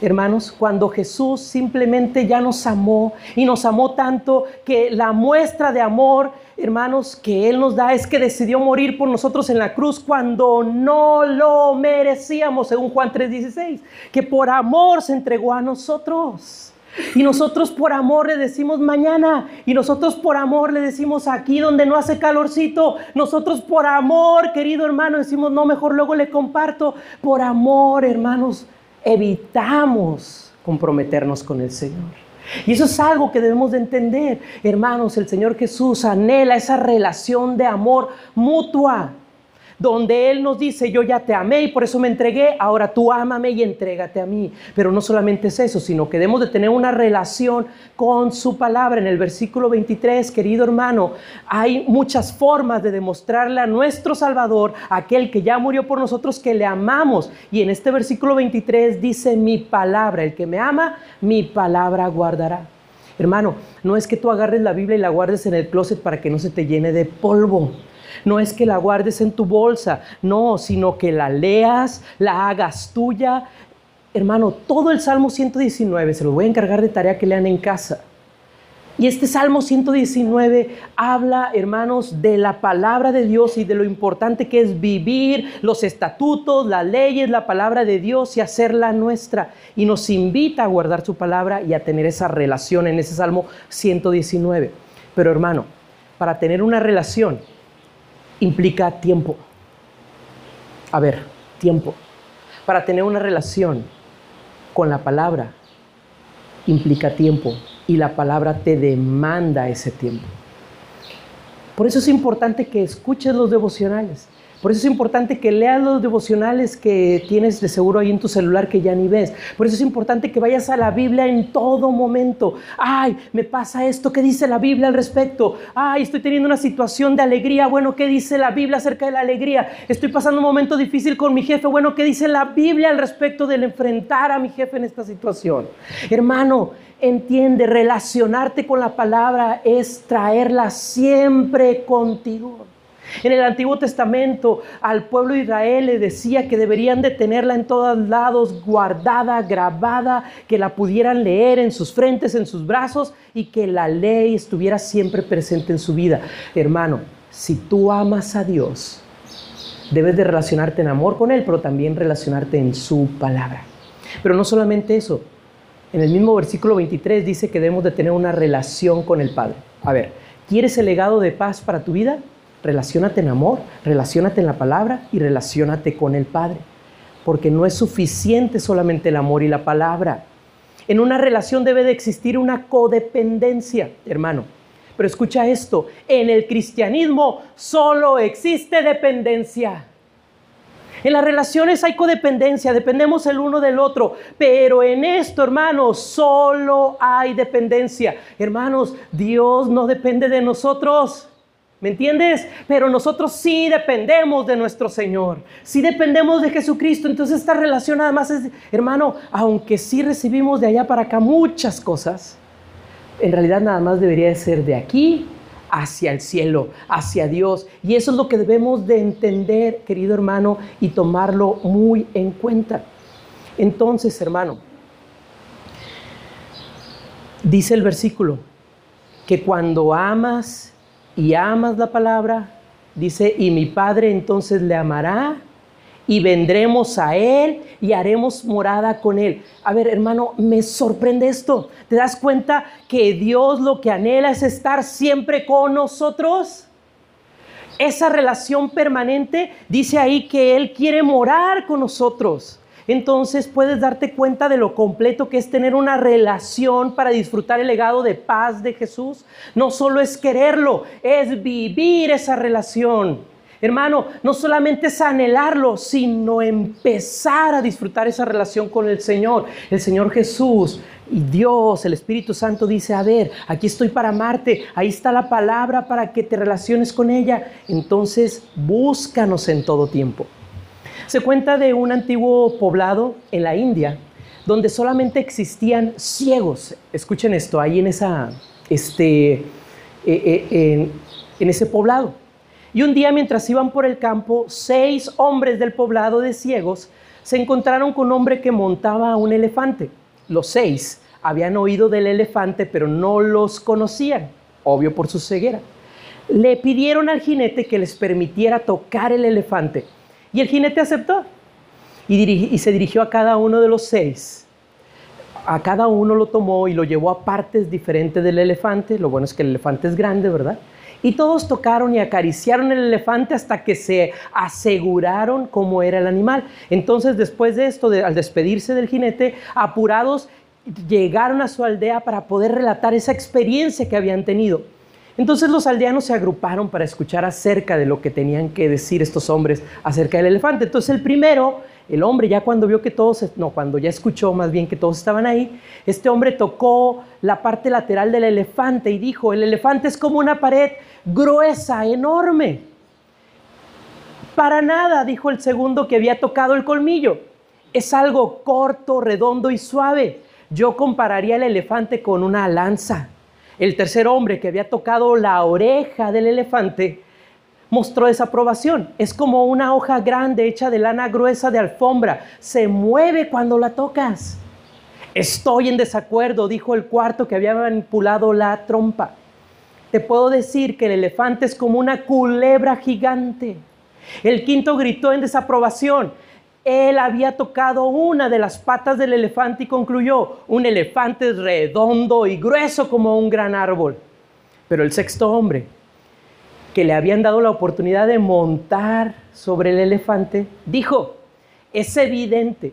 Hermanos, 0.01 0.51
cuando 0.51 0.89
Jesús 0.89 1.43
simplemente 1.43 2.27
ya 2.27 2.41
nos 2.41 2.67
amó 2.67 3.13
y 3.37 3.45
nos 3.45 3.65
amó 3.65 3.93
tanto 3.93 4.47
que 4.65 4.91
la 4.91 5.13
muestra 5.13 5.71
de 5.71 5.81
amor, 5.81 6.33
hermanos, 6.57 7.15
que 7.15 7.49
Él 7.49 7.61
nos 7.61 7.77
da 7.77 7.93
es 7.93 8.05
que 8.05 8.19
decidió 8.19 8.59
morir 8.59 8.99
por 8.99 9.09
nosotros 9.09 9.49
en 9.49 9.61
la 9.61 9.75
cruz 9.75 10.01
cuando 10.01 10.65
no 10.65 11.25
lo 11.25 11.77
merecíamos, 11.77 12.67
según 12.67 12.91
Juan 12.91 13.13
3:16, 13.13 13.81
que 14.11 14.25
por 14.25 14.51
amor 14.51 15.03
se 15.03 15.13
entregó 15.13 15.53
a 15.53 15.63
nosotros. 15.63 16.74
Y 17.15 17.23
nosotros 17.23 17.71
por 17.71 17.93
amor 17.93 18.29
le 18.29 18.37
decimos 18.37 18.81
mañana. 18.81 19.49
Y 19.67 19.75
nosotros 19.75 20.15
por 20.15 20.37
amor 20.37 20.73
le 20.73 20.81
decimos 20.81 21.29
aquí 21.29 21.61
donde 21.61 21.87
no 21.87 21.97
hace 21.97 22.19
calorcito. 22.19 22.97
Nosotros 23.15 23.61
por 23.61 23.87
amor, 23.87 24.53
querido 24.53 24.87
hermano, 24.87 25.19
decimos 25.19 25.51
no, 25.53 25.65
mejor 25.65 25.95
luego 25.95 26.15
le 26.15 26.31
comparto. 26.31 26.95
Por 27.21 27.43
amor, 27.43 28.05
hermanos, 28.05 28.67
evitamos 29.05 30.53
comprometernos 30.65 31.43
con 31.43 31.61
el 31.61 31.71
Señor. 31.71 32.25
Y 32.67 32.73
eso 32.73 32.85
es 32.85 33.01
algo 33.01 33.33
que 33.33 33.41
debemos 33.41 33.73
de 33.73 33.79
entender. 33.79 34.41
Hermanos, 34.63 35.17
el 35.17 35.29
Señor 35.29 35.57
Jesús 35.57 36.05
anhela 36.05 36.57
esa 36.57 36.77
relación 36.77 37.57
de 37.57 37.67
amor 37.67 38.09
mutua 38.35 39.13
donde 39.78 40.31
Él 40.31 40.43
nos 40.43 40.59
dice, 40.59 40.90
yo 40.90 41.02
ya 41.02 41.21
te 41.21 41.35
amé 41.35 41.62
y 41.62 41.69
por 41.69 41.85
eso 41.85 41.99
me 41.99 42.09
entregué, 42.09 42.57
ahora 42.59 42.93
tú 42.93 43.12
ámame 43.12 43.50
y 43.50 43.62
entrégate 43.62 44.21
a 44.21 44.26
mí. 44.26 44.52
Pero 44.75 44.93
no 44.93 45.00
solamente 45.00 45.49
es 45.49 45.59
eso, 45.59 45.81
sino 45.81 46.09
que 46.09 46.19
debemos 46.19 46.40
de 46.40 46.49
tener 46.49 46.71
una 46.71 46.93
relación 46.93 47.66
con 47.97 48.33
su 48.33 48.57
palabra. 48.57 49.00
En 49.00 49.07
el 49.07 49.19
versículo 49.19 49.69
23, 49.69 50.31
querido 50.31 50.64
hermano, 50.64 51.12
hay 51.47 51.85
muchas 51.88 52.33
formas 52.33 52.83
de 52.83 52.90
demostrarle 52.90 53.61
a 53.61 53.66
nuestro 53.66 54.14
Salvador, 54.14 54.75
aquel 54.88 55.31
que 55.31 55.43
ya 55.43 55.59
murió 55.59 55.87
por 55.87 55.99
nosotros, 55.99 56.38
que 56.38 56.54
le 56.54 56.66
amamos. 56.66 57.31
Y 57.50 57.62
en 57.62 57.71
este 57.71 57.90
versículo 57.90 58.35
23 58.35 59.00
dice, 59.00 59.37
mi 59.37 59.59
palabra, 59.59 60.25
el 60.25 60.35
que 60.35 60.47
me 60.47 60.59
ama, 60.59 60.97
mi 61.21 61.43
palabra 61.43 62.07
guardará. 62.09 62.69
Hermano, 63.19 63.54
no 63.85 63.97
es 63.97 64.09
que 64.09 64.16
tú 64.16 64.31
agarres 64.31 64.61
la 64.61 64.73
Biblia 64.73 64.97
y 64.97 65.00
la 65.00 65.09
guardes 65.09 65.47
en 65.47 65.54
el 65.54 65.69
closet 65.69 66.00
para 66.00 66.21
que 66.21 66.31
no 66.31 66.38
se 66.38 66.50
te 66.50 66.66
llene 66.66 66.93
de 66.93 67.04
polvo. 67.04 67.71
No 68.25 68.40
es 68.40 68.52
que 68.52 68.66
la 68.66 68.76
guardes 68.76 69.21
en 69.21 69.33
tu 69.33 69.44
bolsa, 69.44 70.02
no, 70.23 70.59
sino 70.59 70.99
que 70.99 71.12
la 71.12 71.28
leas, 71.28 72.02
la 72.18 72.49
hagas 72.49 72.90
tuya. 72.94 73.44
Hermano, 74.12 74.52
todo 74.52 74.90
el 74.90 75.00
Salmo 75.00 75.30
119 75.30 76.14
se 76.14 76.25
lo 76.25 76.33
voy 76.33 76.44
a 76.44 76.49
encargar 76.49 76.80
de 76.80 76.88
tarea 76.88 77.18
que 77.18 77.26
lean 77.26 77.47
en 77.47 77.59
casa. 77.59 78.00
Y 78.97 79.09
este 79.09 79.26
Salmo 79.26 79.61
119 79.61 80.76
habla, 80.94 81.50
hermanos, 81.52 82.23
de 82.23 82.38
la 82.38 82.61
palabra 82.61 83.11
de 83.11 83.26
Dios 83.26 83.59
y 83.59 83.64
de 83.64 83.75
lo 83.75 83.83
importante 83.83 84.49
que 84.49 84.61
es 84.61 84.80
vivir 84.80 85.50
los 85.62 85.83
estatutos, 85.83 86.66
las 86.66 86.87
leyes, 86.87 87.28
la 87.28 87.44
palabra 87.44 87.85
de 87.85 87.99
Dios 87.99 88.37
y 88.37 88.40
hacerla 88.40 88.92
nuestra. 88.92 89.52
Y 89.75 89.85
nos 89.85 90.11
invita 90.11 90.62
a 90.62 90.68
guardar 90.68 91.04
su 91.04 91.16
palabra 91.16 91.61
y 91.61 91.75
a 91.75 91.83
tener 91.83 92.06
esa 92.06 92.28
relación 92.28 92.87
en 92.87 93.00
ese 93.00 93.14
Salmo 93.14 93.47
119. 93.68 94.71
Pero 95.16 95.30
hermano, 95.33 95.64
para 96.16 96.38
tener 96.38 96.62
una 96.62 96.78
relación 96.78 97.40
implica 98.45 99.01
tiempo. 99.01 99.37
A 100.93 101.01
ver, 101.01 101.25
tiempo. 101.59 101.95
Para 102.67 102.85
tener 102.85 103.03
una 103.03 103.19
relación 103.19 103.85
con 104.73 104.89
la 104.89 104.99
palabra 104.99 105.53
implica 106.67 107.15
tiempo 107.15 107.55
y 107.87 107.97
la 107.97 108.17
palabra 108.17 108.59
te 108.59 108.77
demanda 108.77 109.69
ese 109.69 109.91
tiempo. 109.91 110.27
Por 111.75 111.87
eso 111.87 111.99
es 111.99 112.09
importante 112.09 112.69
que 112.69 112.83
escuches 112.83 113.35
los 113.35 113.51
devocionales. 113.51 114.29
Por 114.64 114.73
eso 114.73 114.78
es 114.78 114.90
importante 114.90 115.40
que 115.40 115.52
leas 115.52 115.83
los 115.83 116.00
devocionales 116.00 116.78
que 116.78 117.23
tienes 117.28 117.61
de 117.61 117.68
seguro 117.68 118.00
ahí 118.00 118.09
en 118.09 118.18
tu 118.18 118.28
celular 118.28 118.66
que 118.66 118.80
ya 118.80 118.94
ni 118.94 119.09
ves. 119.09 119.30
Por 119.59 119.66
eso 119.66 119.76
es 119.76 119.83
importante 119.83 120.33
que 120.33 120.40
vayas 120.40 120.71
a 120.71 120.78
la 120.78 120.90
Biblia 120.90 121.26
en 121.26 121.52
todo 121.52 121.92
momento. 121.92 122.54
Ay, 122.78 123.14
me 123.35 123.44
pasa 123.44 123.85
esto, 123.85 124.11
¿qué 124.11 124.23
dice 124.23 124.49
la 124.49 124.56
Biblia 124.56 124.88
al 124.88 124.94
respecto? 124.94 125.59
Ay, 125.75 126.00
estoy 126.00 126.21
teniendo 126.21 126.47
una 126.47 126.56
situación 126.56 127.14
de 127.14 127.21
alegría. 127.21 127.66
Bueno, 127.66 127.94
¿qué 127.94 128.06
dice 128.06 128.38
la 128.38 128.52
Biblia 128.52 128.78
acerca 128.78 129.04
de 129.04 129.12
la 129.12 129.21
alegría? 129.21 129.68
Estoy 129.87 130.09
pasando 130.09 130.38
un 130.38 130.47
momento 130.47 130.78
difícil 130.78 131.18
con 131.18 131.35
mi 131.35 131.42
jefe. 131.42 131.66
Bueno, 131.66 131.94
¿qué 131.94 132.02
dice 132.02 132.26
la 132.26 132.47
Biblia 132.47 132.88
al 132.88 132.97
respecto 132.97 133.47
del 133.47 133.64
enfrentar 133.64 134.33
a 134.33 134.38
mi 134.38 134.49
jefe 134.49 134.78
en 134.78 134.85
esta 134.85 135.04
situación? 135.04 135.66
Hermano, 136.09 136.71
entiende, 137.02 137.66
relacionarte 137.66 138.66
con 138.66 138.80
la 138.80 138.97
palabra 138.97 139.61
es 139.62 140.04
traerla 140.06 140.71
siempre 140.71 141.85
contigo. 141.85 142.64
En 143.23 143.33
el 143.33 143.43
Antiguo 143.43 143.79
Testamento 143.79 144.63
al 144.81 145.05
pueblo 145.05 145.35
de 145.35 145.41
Israel 145.41 145.87
le 145.87 145.99
decía 145.99 146.49
que 146.49 146.57
deberían 146.57 147.03
de 147.03 147.11
tenerla 147.11 147.55
en 147.55 147.67
todos 147.67 147.97
lados, 147.97 148.65
guardada, 148.65 149.43
grabada, 149.43 150.25
que 150.47 150.59
la 150.59 150.75
pudieran 150.75 151.25
leer 151.25 151.59
en 151.59 151.73
sus 151.73 151.93
frentes, 151.93 152.35
en 152.35 152.47
sus 152.47 152.67
brazos 152.67 153.15
y 153.35 153.47
que 153.47 153.67
la 153.67 153.89
ley 153.89 154.35
estuviera 154.35 154.79
siempre 154.79 155.23
presente 155.23 155.73
en 155.73 155.79
su 155.79 155.95
vida. 155.95 156.21
Hermano, 156.55 157.01
si 157.31 157.57
tú 157.57 157.91
amas 157.91 158.37
a 158.37 158.45
Dios, 158.45 159.03
debes 159.91 160.17
de 160.17 160.25
relacionarte 160.25 160.83
en 160.83 160.89
amor 160.89 161.19
con 161.19 161.31
Él, 161.31 161.43
pero 161.45 161.61
también 161.61 161.97
relacionarte 161.97 162.59
en 162.59 162.75
su 162.75 163.09
palabra. 163.19 163.63
Pero 164.23 164.35
no 164.35 164.45
solamente 164.45 164.97
eso. 164.97 165.21
En 165.93 166.01
el 166.01 166.11
mismo 166.11 166.35
versículo 166.35 166.75
23 166.77 167.25
dice 167.25 167.51
que 167.51 167.61
debemos 167.61 167.85
de 167.85 167.93
tener 167.93 168.13
una 168.13 168.33
relación 168.33 169.05
con 169.05 169.21
el 169.21 169.31
Padre. 169.31 169.55
A 169.83 169.93
ver, 169.93 170.13
¿quieres 170.49 170.77
el 170.79 170.87
legado 170.87 171.21
de 171.21 171.31
paz 171.31 171.61
para 171.61 171.85
tu 171.85 171.93
vida? 171.93 172.19
Relaciónate 172.64 173.21
en 173.21 173.28
amor, 173.28 173.59
relaciónate 173.85 174.40
en 174.40 174.47
la 174.47 174.54
palabra 174.54 175.06
y 175.12 175.18
relaciónate 175.18 175.99
con 175.99 176.14
el 176.14 176.25
Padre. 176.25 176.56
Porque 177.23 177.50
no 177.50 177.66
es 177.66 177.75
suficiente 177.75 178.59
solamente 178.59 179.11
el 179.11 179.16
amor 179.16 179.42
y 179.42 179.49
la 179.49 179.64
palabra. 179.64 180.25
En 180.88 180.99
una 180.99 181.18
relación 181.18 181.62
debe 181.62 181.85
de 181.85 181.90
existir 181.90 182.38
una 182.38 182.66
codependencia, 182.66 183.90
hermano. 184.06 184.44
Pero 184.97 185.06
escucha 185.06 185.47
esto, 185.47 185.88
en 186.09 186.30
el 186.30 186.47
cristianismo 186.47 187.42
solo 187.54 188.18
existe 188.18 188.83
dependencia. 188.83 189.85
En 191.02 191.12
las 191.12 191.25
relaciones 191.25 191.85
hay 191.85 191.97
codependencia, 191.97 192.73
dependemos 192.73 193.26
el 193.26 193.38
uno 193.38 193.61
del 193.61 193.78
otro, 193.78 194.14
pero 194.38 194.83
en 194.83 195.04
esto, 195.04 195.42
hermanos, 195.42 196.00
solo 196.00 196.97
hay 196.99 197.35
dependencia. 197.35 198.16
Hermanos, 198.38 198.94
Dios 199.12 199.68
no 199.68 199.87
depende 199.87 200.30
de 200.30 200.40
nosotros. 200.40 201.28
¿Me 201.85 201.91
entiendes? 201.91 202.49
Pero 202.67 202.88
nosotros 202.88 203.35
sí 203.35 203.69
dependemos 203.69 204.47
de 204.47 204.57
nuestro 204.57 204.88
Señor, 204.88 205.43
sí 205.62 205.83
dependemos 205.83 206.41
de 206.41 206.49
Jesucristo. 206.49 207.09
Entonces 207.09 207.41
esta 207.41 207.53
relación 207.53 208.00
además 208.00 208.31
es, 208.31 208.50
hermano, 208.73 209.17
aunque 209.31 209.76
sí 209.76 210.03
recibimos 210.03 210.62
de 210.62 210.69
allá 210.69 210.87
para 210.87 211.03
acá 211.03 211.21
muchas 211.21 211.83
cosas, 211.83 212.38
en 213.21 213.33
realidad 213.33 213.61
nada 213.61 213.81
más 213.81 214.00
debería 214.00 214.29
de 214.29 214.35
ser 214.35 214.64
de 214.64 214.76
aquí 214.76 215.26
hacia 215.69 216.12
el 216.12 216.23
cielo, 216.23 216.71
hacia 216.88 217.29
Dios. 217.29 217.67
Y 217.83 217.97
eso 217.97 218.12
es 218.12 218.17
lo 218.17 218.29
que 218.29 218.38
debemos 218.38 218.87
de 218.87 219.00
entender, 219.03 219.83
querido 219.85 220.14
hermano, 220.14 220.57
y 220.81 220.88
tomarlo 220.88 221.57
muy 221.64 222.07
en 222.14 222.31
cuenta. 222.31 222.83
Entonces, 223.59 224.19
hermano, 224.23 224.57
dice 227.43 227.75
el 227.75 227.83
versículo, 227.83 228.38
que 229.26 229.43
cuando 229.43 229.93
amas 229.93 230.74
y 231.16 231.35
amas 231.35 231.78
la 231.78 231.90
palabra, 231.90 232.50
dice, 232.94 233.35
y 233.38 233.50
mi 233.50 233.66
Padre 233.66 234.11
entonces 234.11 234.62
le 234.62 234.75
amará 234.75 235.37
y 236.06 236.21
vendremos 236.21 236.99
a 236.99 237.16
Él 237.16 237.62
y 237.80 237.92
haremos 237.92 238.44
morada 238.44 239.00
con 239.00 239.18
Él. 239.18 239.42
A 239.62 239.73
ver, 239.73 239.88
hermano, 239.88 240.35
me 240.37 240.62
sorprende 240.62 241.28
esto. 241.28 241.71
¿Te 241.88 241.97
das 241.97 242.16
cuenta 242.16 242.64
que 242.88 243.14
Dios 243.14 243.61
lo 243.61 243.80
que 243.80 243.90
anhela 243.90 244.30
es 244.30 244.42
estar 244.42 244.83
siempre 244.83 245.47
con 245.47 245.75
nosotros? 245.75 246.66
Esa 247.78 248.09
relación 248.09 248.71
permanente 248.71 249.52
dice 249.68 249.99
ahí 249.99 250.28
que 250.28 250.56
Él 250.56 250.73
quiere 250.73 251.02
morar 251.02 251.66
con 251.66 251.80
nosotros 251.80 252.61
entonces 252.87 253.49
puedes 253.49 253.81
darte 253.81 254.12
cuenta 254.12 254.49
de 254.49 254.57
lo 254.57 254.75
completo 254.75 255.29
que 255.29 255.38
es 255.38 255.50
tener 255.50 255.75
una 255.75 255.97
relación 255.97 256.95
para 256.95 257.11
disfrutar 257.11 257.61
el 257.61 257.67
legado 257.67 258.03
de 258.03 258.14
paz 258.14 258.62
de 258.62 258.75
Jesús. 258.75 259.25
No 259.55 259.71
solo 259.71 260.00
es 260.00 260.19
quererlo, 260.19 260.85
es 261.03 261.43
vivir 261.43 262.11
esa 262.11 262.37
relación. 262.37 263.21
Hermano, 263.61 264.09
no 264.23 264.35
solamente 264.35 264.88
es 264.88 265.00
anhelarlo, 265.00 265.79
sino 265.79 266.43
empezar 266.43 267.55
a 267.55 267.62
disfrutar 267.62 268.07
esa 268.07 268.26
relación 268.26 268.69
con 268.69 268.88
el 268.91 269.00
Señor. 269.00 269.47
El 269.71 269.81
Señor 269.81 270.11
Jesús 270.11 270.81
y 271.11 271.21
Dios, 271.21 271.83
el 271.87 271.95
Espíritu 271.95 272.35
Santo 272.35 272.67
dice, 272.67 272.93
a 272.93 273.03
ver, 273.03 273.31
aquí 273.47 273.69
estoy 273.69 273.88
para 273.88 274.11
amarte, 274.11 274.64
ahí 274.75 274.88
está 274.88 275.12
la 275.12 275.31
palabra 275.31 275.88
para 275.88 276.12
que 276.12 276.23
te 276.23 276.37
relaciones 276.37 276.93
con 276.93 277.09
ella. 277.09 277.53
Entonces, 277.67 278.43
búscanos 278.55 279.49
en 279.49 279.64
todo 279.64 279.87
tiempo. 279.87 280.26
Se 281.07 281.21
cuenta 281.21 281.59
de 281.59 281.75
un 281.75 281.93
antiguo 281.93 282.59
poblado 282.59 283.15
en 283.31 283.43
la 283.43 283.57
India 283.57 283.99
donde 284.47 284.69
solamente 284.69 285.21
existían 285.21 285.95
ciegos. 285.97 286.75
Escuchen 286.93 287.35
esto, 287.35 287.61
ahí 287.61 287.85
este, 288.69 289.33
eh, 289.33 289.43
eh, 290.07 290.91
en 291.41 291.49
ese 291.49 291.67
poblado. 291.67 292.15
Y 292.73 292.83
un 292.83 292.95
día 292.95 293.13
mientras 293.13 293.49
iban 293.49 293.71
por 293.71 293.87
el 293.87 293.99
campo, 293.99 294.45
seis 294.49 295.11
hombres 295.17 295.59
del 295.59 295.73
poblado 295.73 296.21
de 296.21 296.33
ciegos 296.33 296.91
se 297.23 297.41
encontraron 297.41 297.93
con 297.93 298.07
un 298.07 298.13
hombre 298.13 298.41
que 298.41 298.53
montaba 298.53 299.17
un 299.17 299.33
elefante. 299.33 299.91
Los 300.29 300.49
seis 300.49 301.01
habían 301.23 301.57
oído 301.57 301.89
del 301.89 302.07
elefante, 302.07 302.67
pero 302.67 302.87
no 302.89 303.21
los 303.21 303.61
conocían, 303.61 304.29
obvio 304.63 304.95
por 304.95 305.09
su 305.09 305.19
ceguera. 305.19 305.61
Le 306.29 306.57
pidieron 306.57 307.09
al 307.09 307.21
jinete 307.21 307.67
que 307.67 307.79
les 307.79 307.95
permitiera 307.95 308.59
tocar 308.59 309.13
el 309.13 309.25
elefante 309.25 309.85
y 310.35 310.41
el 310.41 310.49
jinete 310.49 310.81
aceptó 310.81 311.25
y, 312.09 312.59
se 312.59 312.73
dirigió 312.73 313.00
a 313.00 313.09
cada 313.09 313.37
uno 313.37 313.61
de 313.61 313.69
los 313.69 313.87
seis. 313.87 314.47
A 315.47 315.62
cada 315.62 315.87
uno 315.87 316.14
lo 316.14 316.26
tomó 316.26 316.67
y 316.69 316.75
lo 316.75 316.85
llevó 316.85 317.09
a 317.11 317.25
partes 317.25 317.71
diferentes 317.71 318.23
del 318.23 318.38
elefante. 318.38 318.99
Lo 318.99 319.09
bueno 319.09 319.26
es 319.26 319.33
que 319.33 319.43
el 319.43 319.50
elefante 319.50 319.88
es 319.88 319.95
grande, 319.95 320.29
¿verdad? 320.29 320.59
Y 321.03 321.12
todos 321.12 321.47
tocaron 321.47 321.95
y 321.95 322.00
acariciaron 322.00 322.73
el 322.73 322.79
elefante 322.79 323.35
hasta 323.35 323.62
que 323.62 323.76
se 323.76 324.12
aseguraron 324.33 325.47
cómo 325.47 325.83
era 325.83 325.99
el 325.99 326.07
animal. 326.07 326.45
Entonces, 326.69 327.17
después 327.17 327.57
de 327.57 327.67
esto, 327.67 327.88
al 327.88 328.14
despedirse 328.14 328.75
del 328.75 328.88
jinete, 328.88 329.37
apurados, 329.55 330.29
llegaron 330.88 331.43
a 331.43 331.49
su 331.49 331.62
aldea 331.62 332.00
para 332.00 332.26
poder 332.26 332.53
relatar 332.53 332.93
esa 332.93 333.12
experiencia 333.12 333.88
que 333.88 333.97
habían 333.97 334.25
tenido. 334.25 334.62
Entonces 335.16 335.49
los 335.49 335.66
aldeanos 335.66 336.06
se 336.06 336.14
agruparon 336.14 336.68
para 336.68 336.85
escuchar 336.85 337.25
acerca 337.25 337.76
de 337.76 337.87
lo 337.87 338.00
que 338.00 338.11
tenían 338.11 338.49
que 338.49 338.68
decir 338.68 339.00
estos 339.00 339.30
hombres 339.30 339.62
acerca 339.83 340.18
del 340.18 340.26
elefante. 340.26 340.64
Entonces 340.64 340.90
el 340.90 341.02
primero 341.02 341.62
el 341.88 342.02
hombre 342.02 342.28
ya 342.28 342.40
cuando 342.40 342.66
vio 342.66 342.80
que 342.80 342.90
todos, 342.90 343.25
no, 343.37 343.50
cuando 343.50 343.76
ya 343.76 343.90
escuchó 343.90 344.33
más 344.33 344.50
bien 344.50 344.66
que 344.66 344.76
todos 344.76 344.97
estaban 344.97 345.26
ahí, 345.26 345.61
este 345.85 346.09
hombre 346.09 346.33
tocó 346.33 347.04
la 347.21 347.42
parte 347.42 347.68
lateral 347.68 348.11
del 348.11 348.25
elefante 348.25 348.90
y 348.90 348.99
dijo, 348.99 349.35
el 349.35 349.42
elefante 349.42 349.88
es 349.88 349.99
como 349.99 350.18
una 350.18 350.40
pared 350.40 350.73
gruesa, 351.04 351.85
enorme. 351.85 352.61
Para 354.35 354.62
nada, 354.62 355.04
dijo 355.04 355.30
el 355.30 355.40
segundo 355.40 355.87
que 355.87 355.97
había 355.97 356.18
tocado 356.18 356.54
el 356.54 356.64
colmillo. 356.64 357.18
Es 357.73 357.92
algo 357.92 358.42
corto, 358.42 359.00
redondo 359.00 359.50
y 359.50 359.59
suave. 359.59 360.23
Yo 360.49 360.76
compararía 360.76 361.37
el 361.37 361.42
elefante 361.42 362.00
con 362.02 362.23
una 362.23 362.49
lanza. 362.49 363.11
El 363.59 363.77
tercer 363.77 364.09
hombre 364.09 364.41
que 364.41 364.49
había 364.49 364.69
tocado 364.69 365.15
la 365.17 365.43
oreja 365.45 366.11
del 366.11 366.27
elefante 366.27 367.03
mostró 367.71 368.07
desaprobación. 368.07 368.91
Es 368.99 369.15
como 369.15 369.47
una 369.47 369.75
hoja 369.75 370.01
grande 370.01 370.47
hecha 370.47 370.71
de 370.71 370.79
lana 370.79 371.09
gruesa 371.09 371.51
de 371.51 371.59
alfombra. 371.59 372.25
Se 372.41 372.67
mueve 372.67 373.29
cuando 373.29 373.59
la 373.59 373.71
tocas. 373.71 374.39
Estoy 375.15 375.69
en 375.69 375.77
desacuerdo, 375.77 376.49
dijo 376.49 376.75
el 376.75 376.87
cuarto 376.87 377.29
que 377.29 377.37
había 377.37 377.55
manipulado 377.55 378.33
la 378.33 378.67
trompa. 378.67 379.13
Te 379.93 380.01
puedo 380.01 380.29
decir 380.29 380.77
que 380.77 380.87
el 380.87 380.93
elefante 380.93 381.47
es 381.47 381.55
como 381.55 381.79
una 381.79 382.03
culebra 382.03 382.75
gigante. 382.77 383.57
El 384.25 384.45
quinto 384.45 384.77
gritó 384.77 385.12
en 385.12 385.21
desaprobación. 385.21 386.12
Él 386.64 386.98
había 386.98 387.37
tocado 387.37 387.85
una 387.87 388.29
de 388.29 388.38
las 388.38 388.59
patas 388.59 388.96
del 388.96 389.12
elefante 389.12 389.64
y 389.64 389.66
concluyó, 389.66 390.38
un 390.48 390.64
elefante 390.64 391.33
redondo 391.33 392.27
y 392.27 392.38
grueso 392.38 392.88
como 392.88 393.18
un 393.18 393.29
gran 393.29 393.55
árbol. 393.55 393.96
Pero 394.68 394.83
el 394.83 394.92
sexto 394.92 395.31
hombre 395.31 395.66
que 396.74 396.85
le 396.85 396.92
habían 396.92 397.22
dado 397.22 397.40
la 397.40 397.50
oportunidad 397.50 398.07
de 398.07 398.18
montar 398.18 399.14
sobre 399.33 399.70
el 399.70 399.79
elefante, 399.79 400.46
dijo, 400.66 401.16
es 401.72 401.96
evidente 401.96 402.72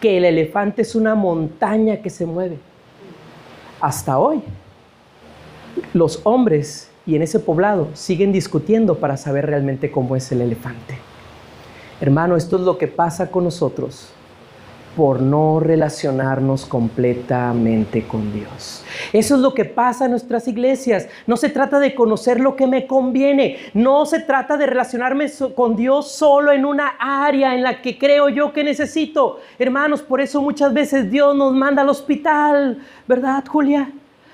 que 0.00 0.16
el 0.16 0.24
elefante 0.24 0.82
es 0.82 0.94
una 0.94 1.14
montaña 1.14 1.96
que 2.02 2.08
se 2.08 2.24
mueve. 2.24 2.58
Hasta 3.80 4.18
hoy, 4.18 4.42
los 5.92 6.20
hombres 6.24 6.90
y 7.04 7.16
en 7.16 7.22
ese 7.22 7.40
poblado 7.40 7.88
siguen 7.94 8.30
discutiendo 8.30 8.98
para 8.98 9.16
saber 9.16 9.46
realmente 9.46 9.90
cómo 9.90 10.14
es 10.16 10.30
el 10.30 10.40
elefante. 10.42 11.09
Hermano, 12.00 12.36
esto 12.36 12.56
es 12.56 12.62
lo 12.62 12.78
que 12.78 12.88
pasa 12.88 13.30
con 13.30 13.44
nosotros 13.44 14.12
por 14.96 15.20
no 15.20 15.60
relacionarnos 15.60 16.66
completamente 16.66 18.06
con 18.06 18.32
Dios. 18.32 18.82
Eso 19.12 19.36
es 19.36 19.40
lo 19.40 19.54
que 19.54 19.64
pasa 19.64 20.06
en 20.06 20.10
nuestras 20.10 20.48
iglesias. 20.48 21.08
No 21.26 21.36
se 21.36 21.48
trata 21.48 21.78
de 21.78 21.94
conocer 21.94 22.40
lo 22.40 22.56
que 22.56 22.66
me 22.66 22.86
conviene. 22.86 23.58
No 23.72 24.04
se 24.06 24.20
trata 24.20 24.56
de 24.56 24.66
relacionarme 24.66 25.30
con 25.54 25.76
Dios 25.76 26.10
solo 26.10 26.52
en 26.52 26.64
una 26.64 26.94
área 26.98 27.54
en 27.54 27.62
la 27.62 27.82
que 27.82 27.98
creo 27.98 28.28
yo 28.28 28.52
que 28.52 28.64
necesito. 28.64 29.38
Hermanos, 29.58 30.02
por 30.02 30.20
eso 30.20 30.42
muchas 30.42 30.72
veces 30.72 31.10
Dios 31.10 31.36
nos 31.36 31.54
manda 31.54 31.82
al 31.82 31.88
hospital, 31.88 32.78
¿verdad, 33.06 33.44
Julia? 33.46 33.92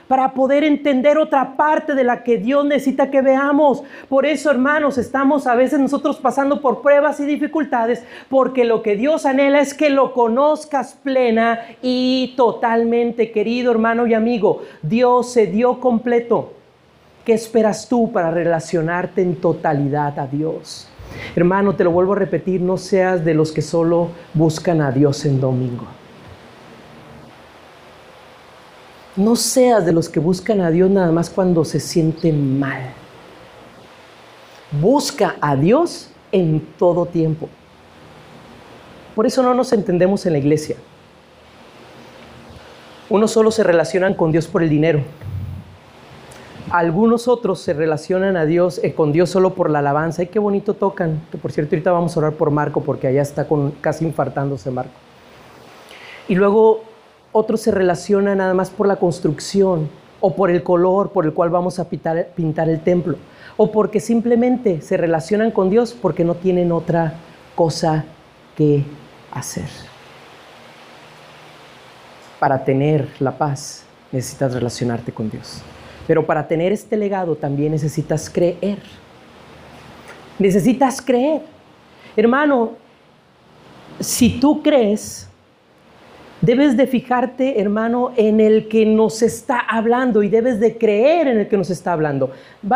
Para 0.09 0.33
poder 0.33 0.65
entender 0.65 1.19
otra 1.19 1.57
parte 1.57 1.95
de 1.95 2.05
la 2.05 2.23
que 2.23 2.39
Dios 2.39 2.65
necesita 2.65 3.11
que 3.11 3.23
veamos. 3.23 3.83
Por 4.09 4.27
eso, 4.27 4.51
hermanos, 4.51 4.99
estamos 4.99 5.47
a 5.47 5.55
veces 5.55 5.81
nosotros 5.81 6.17
pasando 6.19 6.61
por 6.61 6.83
pruebas 6.83 7.21
y 7.21 7.25
dificultades, 7.25 8.05
porque 8.29 8.65
lo 8.65 8.83
que 8.83 8.97
Dios 8.97 9.27
anhela 9.27 9.61
es 9.61 9.75
que 9.75 9.91
lo 9.91 10.13
conozcas 10.13 10.99
plena 11.03 11.61
y 11.83 12.35
totalmente, 12.37 13.31
querido 13.33 13.73
hermano 13.73 14.07
y 14.07 14.15
amigo. 14.15 14.63
Dios 14.83 15.33
se 15.33 15.47
dio 15.47 15.81
completo. 15.81 16.53
¿Qué 17.25 17.33
esperas 17.33 17.89
tú 17.89 18.13
para 18.13 18.31
relacionarte 18.31 19.21
en 19.23 19.37
totalidad 19.37 20.19
a 20.19 20.27
Dios? 20.29 20.89
Hermano, 21.35 21.75
te 21.75 21.85
lo 21.85 21.91
vuelvo 21.91 22.13
a 22.13 22.17
repetir, 22.17 22.61
no 22.61 22.77
seas 22.77 23.25
de 23.25 23.35
los 23.35 23.53
que 23.53 23.63
solo 23.63 24.11
buscan 24.35 24.81
a 24.81 24.93
Dios 24.93 25.25
en 25.25 25.41
domingo. 25.41 25.87
No 29.17 29.35
seas 29.35 29.87
de 29.87 29.93
los 29.93 30.09
que 30.09 30.21
buscan 30.21 30.61
a 30.61 30.71
Dios 30.71 30.91
nada 30.91 31.11
más 31.11 31.31
cuando 31.31 31.65
se 31.65 31.81
sienten 31.81 32.59
mal. 32.59 32.93
Busca 34.81 35.37
a 35.41 35.57
Dios 35.57 36.11
en 36.33 36.61
todo 36.79 37.07
tiempo. 37.07 37.49
Por 39.15 39.27
eso 39.27 39.43
no 39.43 39.55
nos 39.55 39.73
entendemos 39.73 40.27
en 40.27 40.33
la 40.33 40.39
iglesia. 40.39 40.77
Unos 43.09 43.31
solo 43.31 43.51
se 43.51 43.63
relacionan 43.63 44.13
con 44.13 44.33
Dios 44.33 44.47
por 44.47 44.63
el 44.63 44.69
dinero. 44.69 45.01
Algunos 46.71 47.29
otros 47.29 47.61
se 47.61 47.73
relacionan 47.73 48.37
a 48.37 48.45
Dios, 48.45 48.81
eh, 48.83 48.93
con 48.93 49.13
Dios 49.13 49.31
solo 49.31 49.55
por 49.55 49.71
la 49.71 49.79
alabanza. 49.79 50.25
Y 50.25 50.27
qué 50.27 50.39
bonito 50.39 50.75
tocan. 50.75 51.23
Que 51.31 51.39
por 51.39 51.53
cierto, 51.53 51.75
ahorita 51.75 51.93
vamos 51.93 52.15
a 52.17 52.21
orar 52.21 52.33
por 52.35 52.51
Marco 52.51 52.83
porque 52.83 53.07
allá 53.07 53.23
está 53.23 53.49
con, 53.49 53.71
casi 53.81 54.05
infartándose 54.05 54.71
Marco. 54.71 54.93
Y 56.29 56.35
luego 56.35 56.83
otros 57.37 57.61
se 57.61 57.71
relacionan 57.71 58.39
nada 58.39 58.55
más 58.55 58.71
por 58.71 58.89
la 58.89 58.97
construcción 58.97 59.91
o 60.21 60.35
por 60.35 60.51
el 60.51 60.63
color 60.63 61.11
por 61.11 61.27
el 61.27 61.35
cual 61.35 61.51
vamos 61.51 61.79
a 61.79 61.89
pintar, 61.89 62.29
pintar 62.35 62.71
el 62.71 62.81
templo 62.81 63.19
o 63.59 63.71
porque 63.71 64.01
simplemente 64.01 64.81
se 64.81 64.97
relacionan 64.97 65.51
con 65.51 65.69
Dios 65.69 65.93
porque 65.93 66.25
no 66.25 66.35
tienen 66.37 66.73
otra 66.73 67.13
cosa 67.55 68.07
que 68.57 68.85
hacer. 69.33 69.69
Para 72.41 72.65
tener 72.65 73.07
la 73.21 73.37
paz 73.37 73.85
necesitas 74.13 74.55
relacionarte 74.55 75.13
con 75.13 75.29
Dios. 75.29 75.61
Pero 76.07 76.25
para 76.25 76.49
tener 76.49 76.73
este 76.73 76.97
legado 76.97 77.37
también 77.37 77.73
necesitas 77.73 78.31
creer. 78.31 78.79
Necesitas 80.39 81.03
creer. 81.03 81.43
Hermano, 82.17 82.73
si 84.01 84.41
tú 84.41 84.63
crees, 84.63 85.29
Debes 86.43 86.77
de 86.77 86.87
fijarte, 86.87 87.61
hermano, 87.61 88.13
en 88.17 88.41
el 88.41 88.69
que 88.69 88.85
nos 88.85 89.23
está 89.23 89.59
hablando 89.59 90.23
y 90.23 90.29
debes 90.29 90.61
de 90.61 90.77
creer 90.77 91.29
en 91.29 91.39
el 91.39 91.49
que 91.49 91.57
nos 91.57 91.71
está 91.71 91.95
hablando. 91.95 92.31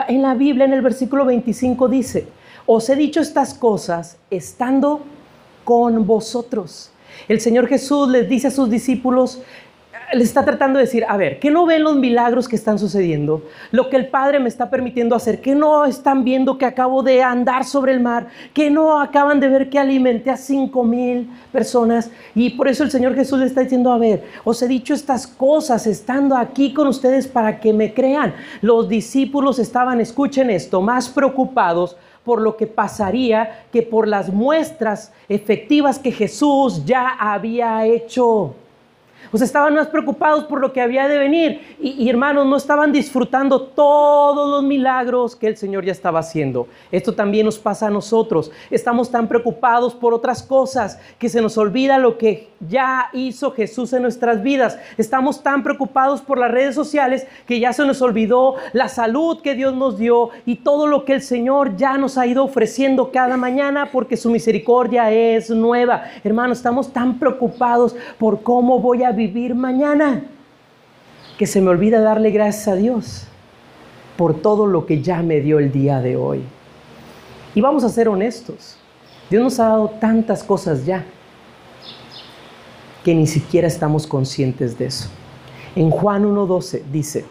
En 0.08 0.22
la 0.22 0.34
Biblia, 0.34 0.64
en 0.64 0.72
el 0.72 0.80
versículo 0.80 1.26
25 1.26 1.88
dice, 1.88 2.26
os 2.64 2.88
he 2.88 2.96
dicho 2.96 3.20
estas 3.20 3.52
cosas 3.52 4.16
estando 4.30 5.02
con 5.64 6.06
vosotros. 6.06 6.90
El 7.28 7.40
Señor 7.40 7.66
Jesús 7.66 8.08
les 8.08 8.28
dice 8.28 8.48
a 8.48 8.50
sus 8.50 8.70
discípulos, 8.70 9.42
le 10.12 10.24
está 10.24 10.44
tratando 10.44 10.78
de 10.78 10.86
decir, 10.86 11.04
a 11.08 11.16
ver, 11.16 11.38
¿qué 11.38 11.50
no 11.50 11.66
ven 11.66 11.84
los 11.84 11.96
milagros 11.96 12.48
que 12.48 12.56
están 12.56 12.78
sucediendo? 12.78 13.44
Lo 13.70 13.88
que 13.88 13.96
el 13.96 14.08
Padre 14.08 14.40
me 14.40 14.48
está 14.48 14.68
permitiendo 14.68 15.14
hacer, 15.14 15.40
¿qué 15.40 15.54
no 15.54 15.84
están 15.84 16.24
viendo 16.24 16.58
que 16.58 16.66
acabo 16.66 17.02
de 17.02 17.22
andar 17.22 17.64
sobre 17.64 17.92
el 17.92 18.00
mar? 18.00 18.28
¿Qué 18.52 18.70
no 18.70 19.00
acaban 19.00 19.38
de 19.38 19.48
ver 19.48 19.70
que 19.70 19.78
alimenté 19.78 20.30
a 20.30 20.36
cinco 20.36 20.82
mil 20.82 21.30
personas? 21.52 22.10
Y 22.34 22.50
por 22.50 22.68
eso 22.68 22.82
el 22.82 22.90
Señor 22.90 23.14
Jesús 23.14 23.38
le 23.38 23.46
está 23.46 23.60
diciendo, 23.60 23.92
a 23.92 23.98
ver, 23.98 24.24
os 24.44 24.60
he 24.62 24.68
dicho 24.68 24.94
estas 24.94 25.26
cosas 25.26 25.86
estando 25.86 26.36
aquí 26.36 26.72
con 26.74 26.88
ustedes 26.88 27.28
para 27.28 27.60
que 27.60 27.72
me 27.72 27.94
crean. 27.94 28.34
Los 28.62 28.88
discípulos 28.88 29.58
estaban, 29.58 30.00
escuchen 30.00 30.50
esto, 30.50 30.80
más 30.80 31.08
preocupados 31.08 31.96
por 32.24 32.42
lo 32.42 32.56
que 32.56 32.66
pasaría 32.66 33.64
que 33.72 33.82
por 33.82 34.06
las 34.06 34.30
muestras 34.30 35.12
efectivas 35.28 35.98
que 35.98 36.12
Jesús 36.12 36.84
ya 36.84 37.16
había 37.18 37.86
hecho 37.86 38.54
pues 39.30 39.42
estaban 39.42 39.74
más 39.74 39.88
preocupados 39.88 40.44
por 40.44 40.60
lo 40.60 40.72
que 40.72 40.80
había 40.80 41.06
de 41.08 41.18
venir. 41.18 41.76
Y, 41.80 42.08
hermanos, 42.08 42.46
no 42.46 42.56
estaban 42.56 42.92
disfrutando 42.92 43.62
todos 43.62 44.50
los 44.50 44.62
milagros 44.64 45.36
que 45.36 45.46
el 45.46 45.56
Señor 45.56 45.84
ya 45.84 45.92
estaba 45.92 46.18
haciendo. 46.18 46.66
Esto 46.90 47.14
también 47.14 47.46
nos 47.46 47.58
pasa 47.58 47.86
a 47.86 47.90
nosotros. 47.90 48.50
Estamos 48.70 49.10
tan 49.10 49.28
preocupados 49.28 49.94
por 49.94 50.14
otras 50.14 50.42
cosas 50.42 50.98
que 51.18 51.28
se 51.28 51.40
nos 51.40 51.56
olvida 51.56 51.98
lo 51.98 52.18
que 52.18 52.48
ya 52.68 53.08
hizo 53.12 53.52
Jesús 53.52 53.92
en 53.92 54.02
nuestras 54.02 54.42
vidas. 54.42 54.78
Estamos 54.98 55.42
tan 55.42 55.62
preocupados 55.62 56.20
por 56.20 56.36
las 56.36 56.50
redes 56.50 56.74
sociales 56.74 57.26
que 57.46 57.60
ya 57.60 57.72
se 57.72 57.86
nos 57.86 58.02
olvidó 58.02 58.56
la 58.72 58.88
salud 58.88 59.40
que 59.40 59.54
Dios 59.54 59.74
nos 59.74 59.96
dio 59.96 60.30
y 60.44 60.56
todo 60.56 60.86
lo 60.86 61.04
que 61.04 61.14
el 61.14 61.22
Señor 61.22 61.76
ya 61.76 61.96
nos 61.96 62.18
ha 62.18 62.26
ido 62.26 62.44
ofreciendo 62.44 63.12
cada 63.12 63.36
mañana 63.36 63.90
porque 63.92 64.16
su 64.16 64.28
misericordia 64.30 65.10
es 65.10 65.50
nueva. 65.50 66.04
Hermanos, 66.24 66.58
estamos 66.58 66.92
tan 66.92 67.18
preocupados 67.18 67.94
por 68.18 68.42
cómo 68.42 68.80
voy 68.80 69.04
a 69.04 69.12
vivir 69.12 69.19
mañana, 69.54 70.24
que 71.38 71.46
se 71.46 71.60
me 71.60 71.70
olvida 71.70 72.00
darle 72.00 72.30
gracias 72.30 72.68
a 72.68 72.74
Dios 72.74 73.24
por 74.16 74.40
todo 74.40 74.66
lo 74.66 74.86
que 74.86 75.02
ya 75.02 75.22
me 75.22 75.40
dio 75.40 75.58
el 75.58 75.72
día 75.72 76.00
de 76.00 76.16
hoy. 76.16 76.42
Y 77.54 77.60
vamos 77.60 77.84
a 77.84 77.88
ser 77.88 78.08
honestos, 78.08 78.76
Dios 79.30 79.42
nos 79.42 79.60
ha 79.60 79.68
dado 79.68 79.88
tantas 80.00 80.42
cosas 80.42 80.84
ya 80.84 81.04
que 83.04 83.14
ni 83.14 83.26
siquiera 83.26 83.66
estamos 83.68 84.06
conscientes 84.06 84.78
de 84.78 84.86
eso. 84.86 85.08
En 85.74 85.90
Juan 85.90 86.24
1.12 86.24 86.82
dice, 86.92 87.24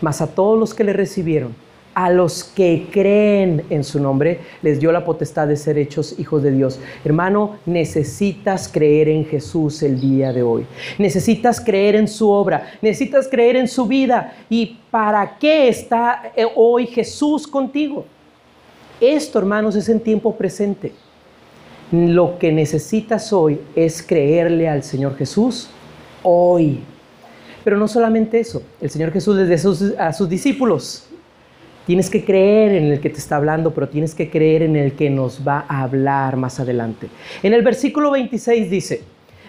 mas 0.00 0.20
a 0.20 0.26
todos 0.28 0.58
los 0.58 0.74
que 0.74 0.84
le 0.84 0.92
recibieron, 0.92 1.54
a 1.98 2.10
los 2.10 2.44
que 2.44 2.86
creen 2.92 3.64
en 3.70 3.82
su 3.82 3.98
nombre, 3.98 4.38
les 4.62 4.78
dio 4.78 4.92
la 4.92 5.04
potestad 5.04 5.48
de 5.48 5.56
ser 5.56 5.76
hechos 5.78 6.16
hijos 6.16 6.44
de 6.44 6.52
Dios. 6.52 6.78
Hermano, 7.04 7.58
necesitas 7.66 8.68
creer 8.68 9.08
en 9.08 9.24
Jesús 9.24 9.82
el 9.82 10.00
día 10.00 10.32
de 10.32 10.44
hoy. 10.44 10.64
Necesitas 10.96 11.60
creer 11.60 11.96
en 11.96 12.06
su 12.06 12.30
obra, 12.30 12.70
necesitas 12.80 13.26
creer 13.26 13.56
en 13.56 13.66
su 13.66 13.84
vida. 13.86 14.32
¿Y 14.48 14.78
para 14.92 15.38
qué 15.40 15.66
está 15.66 16.32
eh, 16.36 16.46
hoy 16.54 16.86
Jesús 16.86 17.48
contigo? 17.48 18.04
Esto, 19.00 19.40
hermanos, 19.40 19.74
es 19.74 19.88
en 19.88 19.98
tiempo 19.98 20.36
presente. 20.36 20.92
Lo 21.90 22.38
que 22.38 22.52
necesitas 22.52 23.32
hoy 23.32 23.60
es 23.74 24.04
creerle 24.04 24.68
al 24.68 24.84
Señor 24.84 25.16
Jesús 25.16 25.68
hoy. 26.22 26.78
Pero 27.64 27.76
no 27.76 27.88
solamente 27.88 28.38
eso, 28.38 28.62
el 28.80 28.88
Señor 28.88 29.10
Jesús 29.10 29.34
les 29.34 29.48
dice 29.48 29.96
a 29.98 30.12
sus 30.12 30.28
discípulos, 30.28 31.07
Tienes 31.88 32.10
que 32.10 32.22
creer 32.22 32.72
en 32.72 32.92
el 32.92 33.00
que 33.00 33.08
te 33.08 33.16
está 33.16 33.36
hablando, 33.36 33.72
pero 33.72 33.88
tienes 33.88 34.14
que 34.14 34.28
creer 34.28 34.60
en 34.60 34.76
el 34.76 34.92
que 34.92 35.08
nos 35.08 35.40
va 35.40 35.64
a 35.66 35.84
hablar 35.84 36.36
más 36.36 36.60
adelante. 36.60 37.08
En 37.42 37.54
el 37.54 37.62
versículo 37.62 38.10
26 38.10 38.70
dice, 38.70 39.04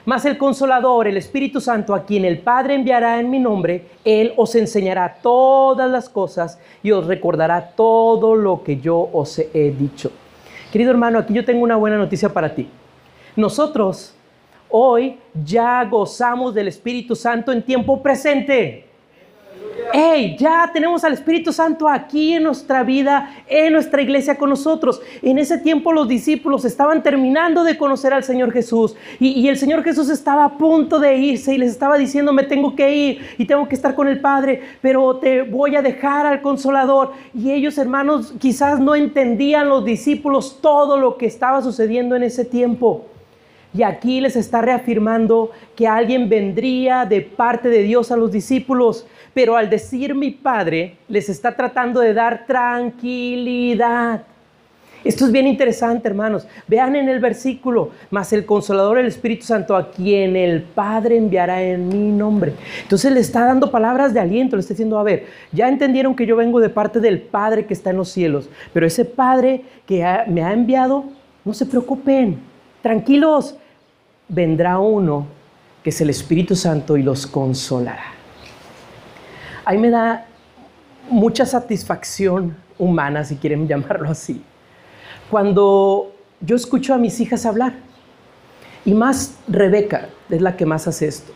mas 0.06 0.23
el 0.23 0.38
consolador, 0.38 1.10
el 1.10 1.17
Espíritu 1.17 1.60
Santo, 1.60 1.93
a 1.93 2.06
quien 2.06 2.23
el 2.23 2.39
Padre 2.39 2.75
enviará 2.75 3.19
en 3.19 3.30
mi 3.30 3.39
nombre, 3.39 3.88
Él 4.06 4.32
os 4.38 4.56
enseñará 4.56 5.17
todas 5.21 5.91
las 5.91 6.08
cosas 6.08 6.58
y 6.82 6.91
os 6.91 7.08
recordará 7.08 7.71
todo 7.75 8.38
lo 8.38 8.63
que 8.63 8.78
yo 8.78 9.10
os 9.12 9.38
he 9.38 9.75
dicho. 9.78 10.10
Querido 10.71 10.91
hermano, 10.91 11.19
aquí 11.19 11.34
yo 11.34 11.43
tengo 11.43 11.62
una 11.62 11.75
buena 11.75 11.97
noticia 11.97 12.30
para 12.30 12.56
ti. 12.56 12.69
Nosotros 13.36 14.15
hoy 14.69 15.17
ya 15.43 15.84
gozamos 15.84 16.54
del 16.54 16.69
Espíritu 16.69 17.17
Santo 17.17 17.52
en 17.52 17.63
tiempo 17.63 18.02
presente 18.02 18.88
hey, 19.94 20.36
ya 20.39 20.70
tenemos 20.72 21.04
al 21.04 21.13
Espíritu 21.13 21.52
Santo 21.52 21.88
aquí 21.88 22.34
en 22.34 22.44
nuestra 22.44 22.84
vida, 22.84 23.34
en 23.48 23.74
nuestra 23.74 24.02
iglesia 24.02 24.38
con 24.38 24.50
nosotros. 24.50 25.02
En 25.22 25.38
ese 25.38 25.58
tiempo 25.58 25.94
los 25.94 26.08
discípulos 26.08 26.65
estaban 26.65 27.04
terminando 27.04 27.63
de 27.63 27.78
conocer 27.78 28.13
al 28.13 28.24
Señor 28.24 28.52
Jesús 28.52 28.96
y, 29.20 29.48
el 29.48 29.58
Señor 29.58 29.84
Jesús 29.84 30.10
estaba 30.10 30.46
a 30.46 30.58
punto 30.58 31.00
de 31.00 31.15
irse 31.15 31.54
y 31.54 31.58
les 31.58 31.72
estaba 31.72 31.98
diciendo, 31.98 32.34
me 32.34 32.44
tengo 32.44 32.76
que 32.76 32.94
ir 32.94 33.28
y 33.38 33.46
tengo 33.46 33.68
que 33.68 33.76
estar 33.76 33.96
con 33.96 34.08
el 34.08 34.20
Padre, 34.20 34.62
pero 34.82 35.18
te 35.18 35.42
voy 35.42 35.76
a 35.76 35.82
dejar 35.82 36.26
al 36.26 36.42
consolador. 36.42 37.13
Y 37.34 37.52
ellos, 37.52 37.78
hermanos, 37.78 38.34
quizás 38.39 38.80
no 38.80 38.96
entendían 38.96 39.70
los 39.70 39.86
discípulos 39.86 40.60
todo 40.62 40.98
lo 40.98 41.18
que 41.18 41.26
estaba 41.26 41.62
sucediendo 41.62 42.15
en 42.15 42.24
ese 42.24 42.46
tiempo. 42.46 43.06
Y 43.74 43.84
aquí 43.84 44.20
les 44.20 44.36
está 44.36 44.62
reafirmando 44.62 45.52
que 45.76 45.88
alguien 45.88 46.28
vendría 46.28 47.06
de 47.06 47.22
parte 47.22 47.70
de 47.70 47.84
Dios 47.84 48.12
a 48.12 48.18
los 48.18 48.32
discípulos 48.32 49.06
pero 49.39 49.56
al 49.56 49.69
decir 49.69 50.13
mi 50.13 50.32
Padre, 50.32 50.97
les 51.08 51.30
está 51.30 51.56
tratando 51.56 52.02
de 52.02 52.13
dar 52.13 52.45
tranquilidad. 52.45 54.23
Esto 55.02 55.25
es 55.28 55.32
bien 55.32 55.47
interesante, 55.47 56.10
hermanos. 56.10 56.45
Vean 56.67 56.97
en 56.97 57.08
el 57.08 57.21
versículo, 57.21 57.91
más 58.12 58.34
el 58.34 58.45
consolador, 58.45 58.97
el 58.97 59.06
Espíritu 59.06 59.45
Santo, 59.45 59.78
a 59.78 59.91
quien 59.91 60.36
el 60.36 60.62
Padre 60.62 61.15
enviará 61.15 61.63
en 61.63 61.88
mi 61.88 62.12
nombre. 62.12 62.52
Entonces 62.82 63.13
le 63.13 63.21
está 63.21 63.45
dando 63.45 63.71
palabras 63.71 64.13
de 64.13 64.19
aliento, 64.19 64.58
le 64.58 64.60
está 64.60 64.73
diciendo, 64.73 64.99
a 64.99 65.04
ver, 65.04 65.28
ya 65.54 65.69
entendieron 65.69 66.17
que 66.17 66.25
yo 66.25 66.36
vengo 66.36 66.60
de 66.60 66.67
parte 66.67 66.99
del 66.99 67.21
Padre 67.21 67.65
que 67.65 67.73
está 67.73 67.91
en 67.91 67.95
los 67.95 68.10
cielos, 68.10 68.49
pero 68.73 68.86
ese 68.86 69.06
Padre 69.06 69.63
que 69.86 70.06
me 70.28 70.43
ha 70.43 70.52
enviado, 70.52 71.06
no 71.45 71.54
se 71.54 71.65
preocupen, 71.65 72.39
tranquilos, 72.82 73.56
vendrá 74.28 74.80
uno 74.80 75.28
que 75.82 75.91
es 75.91 76.02
el 76.02 76.10
Espíritu 76.10 76.58
Santo 76.58 76.97
y 76.97 77.04
los 77.04 77.25
consolará 77.25 78.19
a 79.70 79.74
mí 79.74 79.78
me 79.78 79.92
da 79.92 80.26
mucha 81.12 81.46
satisfacción 81.46 82.58
humana, 82.80 83.24
si 83.24 83.36
quieren 83.36 83.68
llamarlo 83.68 84.10
así, 84.10 84.42
cuando 85.30 86.12
yo 86.42 86.56
escucho 86.56 86.96
a 86.96 86.98
mis 86.98 87.20
hijas 87.20 87.46
hablar. 87.46 87.74
Y 88.84 88.96
más 88.96 89.38
Rebeca 89.48 90.10
es 90.28 90.42
la 90.42 90.58
que 90.58 90.66
más 90.66 90.88
hace 90.88 91.08
esto. 91.08 91.34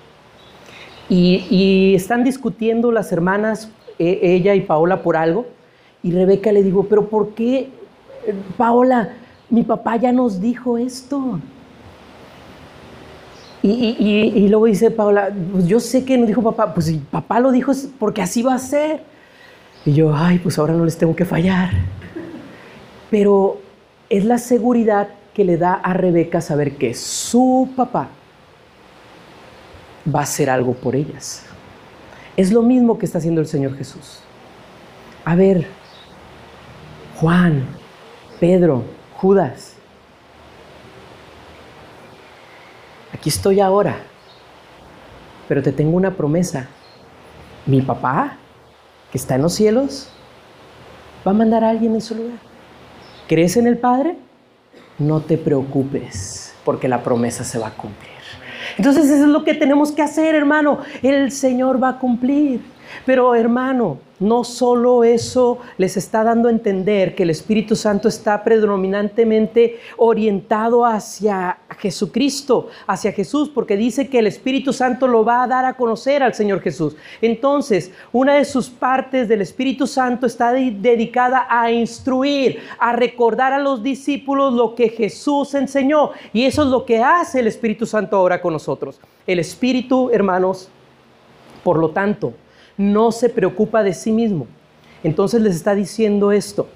Y, 1.10 1.93
están 1.93 2.24
discutiendo 2.24 2.91
las 2.91 3.12
hermanas, 3.12 3.69
e, 4.00 4.19
ella 4.24 4.56
y 4.56 4.62
Paola, 4.62 5.04
por 5.04 5.15
algo. 5.15 5.46
Y 6.02 6.12
Rebeca 6.12 6.52
le 6.52 6.63
digo, 6.63 6.88
pero 6.89 7.10
¿por 7.10 7.36
qué, 7.36 7.69
Paola, 8.58 9.10
mi 9.52 9.62
papá 9.62 9.98
ya 9.98 10.12
nos 10.12 10.41
dijo 10.41 10.80
esto? 10.80 11.39
Y, 13.65 14.47
luego 14.49 14.65
dice 14.65 14.91
Paula, 14.91 15.30
pues 15.54 15.67
yo 15.67 15.80
sé 15.80 16.04
que 16.04 16.17
no 16.17 16.26
dijo 16.26 16.41
papá, 16.41 16.73
pues 16.73 16.88
si 16.88 16.97
papá 16.97 17.39
lo 17.39 17.49
dijo 17.49 17.71
es 17.71 17.89
porque 17.97 18.21
así 18.21 18.43
va 18.43 18.56
a 18.56 18.60
ser. 18.60 19.04
Y 19.86 19.93
yo, 19.93 20.13
ay, 20.13 20.39
pues 20.39 20.60
ahora 20.60 20.73
no 20.73 20.84
les 20.84 20.97
tengo 20.97 21.15
que 21.15 21.23
fallar. 21.23 21.71
Pero 23.10 23.62
es 24.10 24.26
la 24.26 24.38
seguridad 24.38 25.08
que 25.34 25.45
le 25.45 25.58
da 25.58 25.76
a 25.76 25.93
Rebeca 25.93 26.41
saber 26.41 26.76
que 26.76 26.93
su 26.93 27.69
papá 27.73 28.10
va 30.13 30.19
a 30.19 30.23
hacer 30.23 30.49
algo 30.49 30.73
por 30.73 30.95
ellas. 30.95 31.45
Es 32.36 32.52
lo 32.52 32.63
mismo 32.63 32.97
que 32.97 33.06
está 33.06 33.19
haciendo 33.19 33.39
el 33.39 33.47
Señor 33.47 33.78
Jesús. 33.78 34.19
A 35.23 35.36
ver, 35.36 35.67
Juan, 37.21 37.65
Pedro, 38.41 38.84
Judas, 39.15 39.72
aquí 43.13 43.30
estoy 43.30 43.60
ahora, 43.60 43.97
pero 45.47 45.62
te 45.62 45.71
tengo 45.71 45.95
una 45.95 46.12
promesa. 46.12 46.67
Mi 47.65 47.82
papá, 47.82 48.38
que 49.12 49.17
está 49.17 49.36
en 49.36 49.43
los 49.43 49.54
cielos, 49.54 50.10
va 51.26 51.32
a 51.32 51.34
mandar 51.34 51.63
a 51.63 51.69
alguien 51.69 51.93
en 51.93 52.02
su 52.02 52.15
lugar. 52.15 52.38
¿Crees 53.28 53.56
en 53.56 53.67
el 53.67 53.78
Padre? 53.78 54.17
No 54.99 55.21
te 55.21 55.38
preocupes, 55.38 56.54
porque 56.65 56.88
la 56.88 57.04
promesa 57.04 57.43
se 57.43 57.58
va 57.58 57.67
a 57.67 57.76
cumplir. 57.76 58.12
Entonces 58.78 59.06
eso 59.06 59.23
es 59.23 59.30
lo 59.30 59.43
que 59.43 59.54
tenemos 59.54 59.91
que 59.91 60.02
hacer, 60.02 60.36
hermano. 60.36 60.80
El 61.02 61.32
Señor 61.32 61.82
va 61.82 61.89
a 61.89 61.99
cumplir. 61.99 62.62
Pero 63.06 63.34
hermano, 63.36 63.99
no 64.23 64.45
solo 64.45 65.03
eso 65.03 65.57
les 65.77 65.97
está 65.97 66.23
dando 66.23 66.47
a 66.47 66.51
entender 66.51 67.13
que 67.13 67.23
el 67.23 67.29
Espíritu 67.29 67.75
Santo 67.75 68.07
está 68.07 68.41
predominantemente 68.41 69.79
orientado 69.97 70.86
hacia 70.86 71.57
Jesucristo, 71.77 72.69
hacia 72.88 73.12
Jesús, 73.12 73.49
porque 73.49 73.75
dice 73.75 74.07
que 74.07 74.19
el 74.19 74.27
Espíritu 74.27 74.71
Santo 74.71 75.07
lo 75.07 75.25
va 75.25 75.43
a 75.43 75.47
dar 75.47 75.65
a 75.65 75.73
conocer 75.75 76.23
al 76.23 76.33
Señor 76.33 76.62
Jesús. 76.62 76.95
Entonces, 77.21 77.91
una 78.13 78.36
de 78.36 78.45
sus 78.45 78.69
partes 78.69 79.27
del 79.27 79.41
Espíritu 79.41 79.88
Santo 79.88 80.25
está 80.25 80.53
dedicada 80.53 81.45
a 81.49 81.69
instruir, 81.69 82.59
a 82.79 82.93
recordar 82.93 83.51
a 83.51 83.59
los 83.59 83.83
discípulos 83.83 84.53
lo 84.53 84.73
que 84.73 84.88
Jesús 84.88 85.53
enseñó. 85.53 86.12
Y 86.31 86.45
eso 86.45 86.63
es 86.63 86.69
lo 86.69 86.86
que 86.86 87.03
hace 87.03 87.41
el 87.41 87.47
Espíritu 87.47 87.86
Santo 87.86 88.15
ahora 88.15 88.41
con 88.41 88.53
nosotros. 88.53 89.01
El 89.27 89.39
Espíritu, 89.39 90.09
hermanos, 90.13 90.69
por 91.63 91.77
lo 91.77 91.89
tanto, 91.89 92.33
no 92.77 93.12
se 93.12 93.29
preocupa 93.29 93.83
de 93.83 93.93
sí 93.93 94.12
mismo. 94.12 94.47
Entonces 95.03 95.41
les 95.41 95.55
está 95.55 95.75
diciendo 95.75 96.31
esto, 96.31 96.67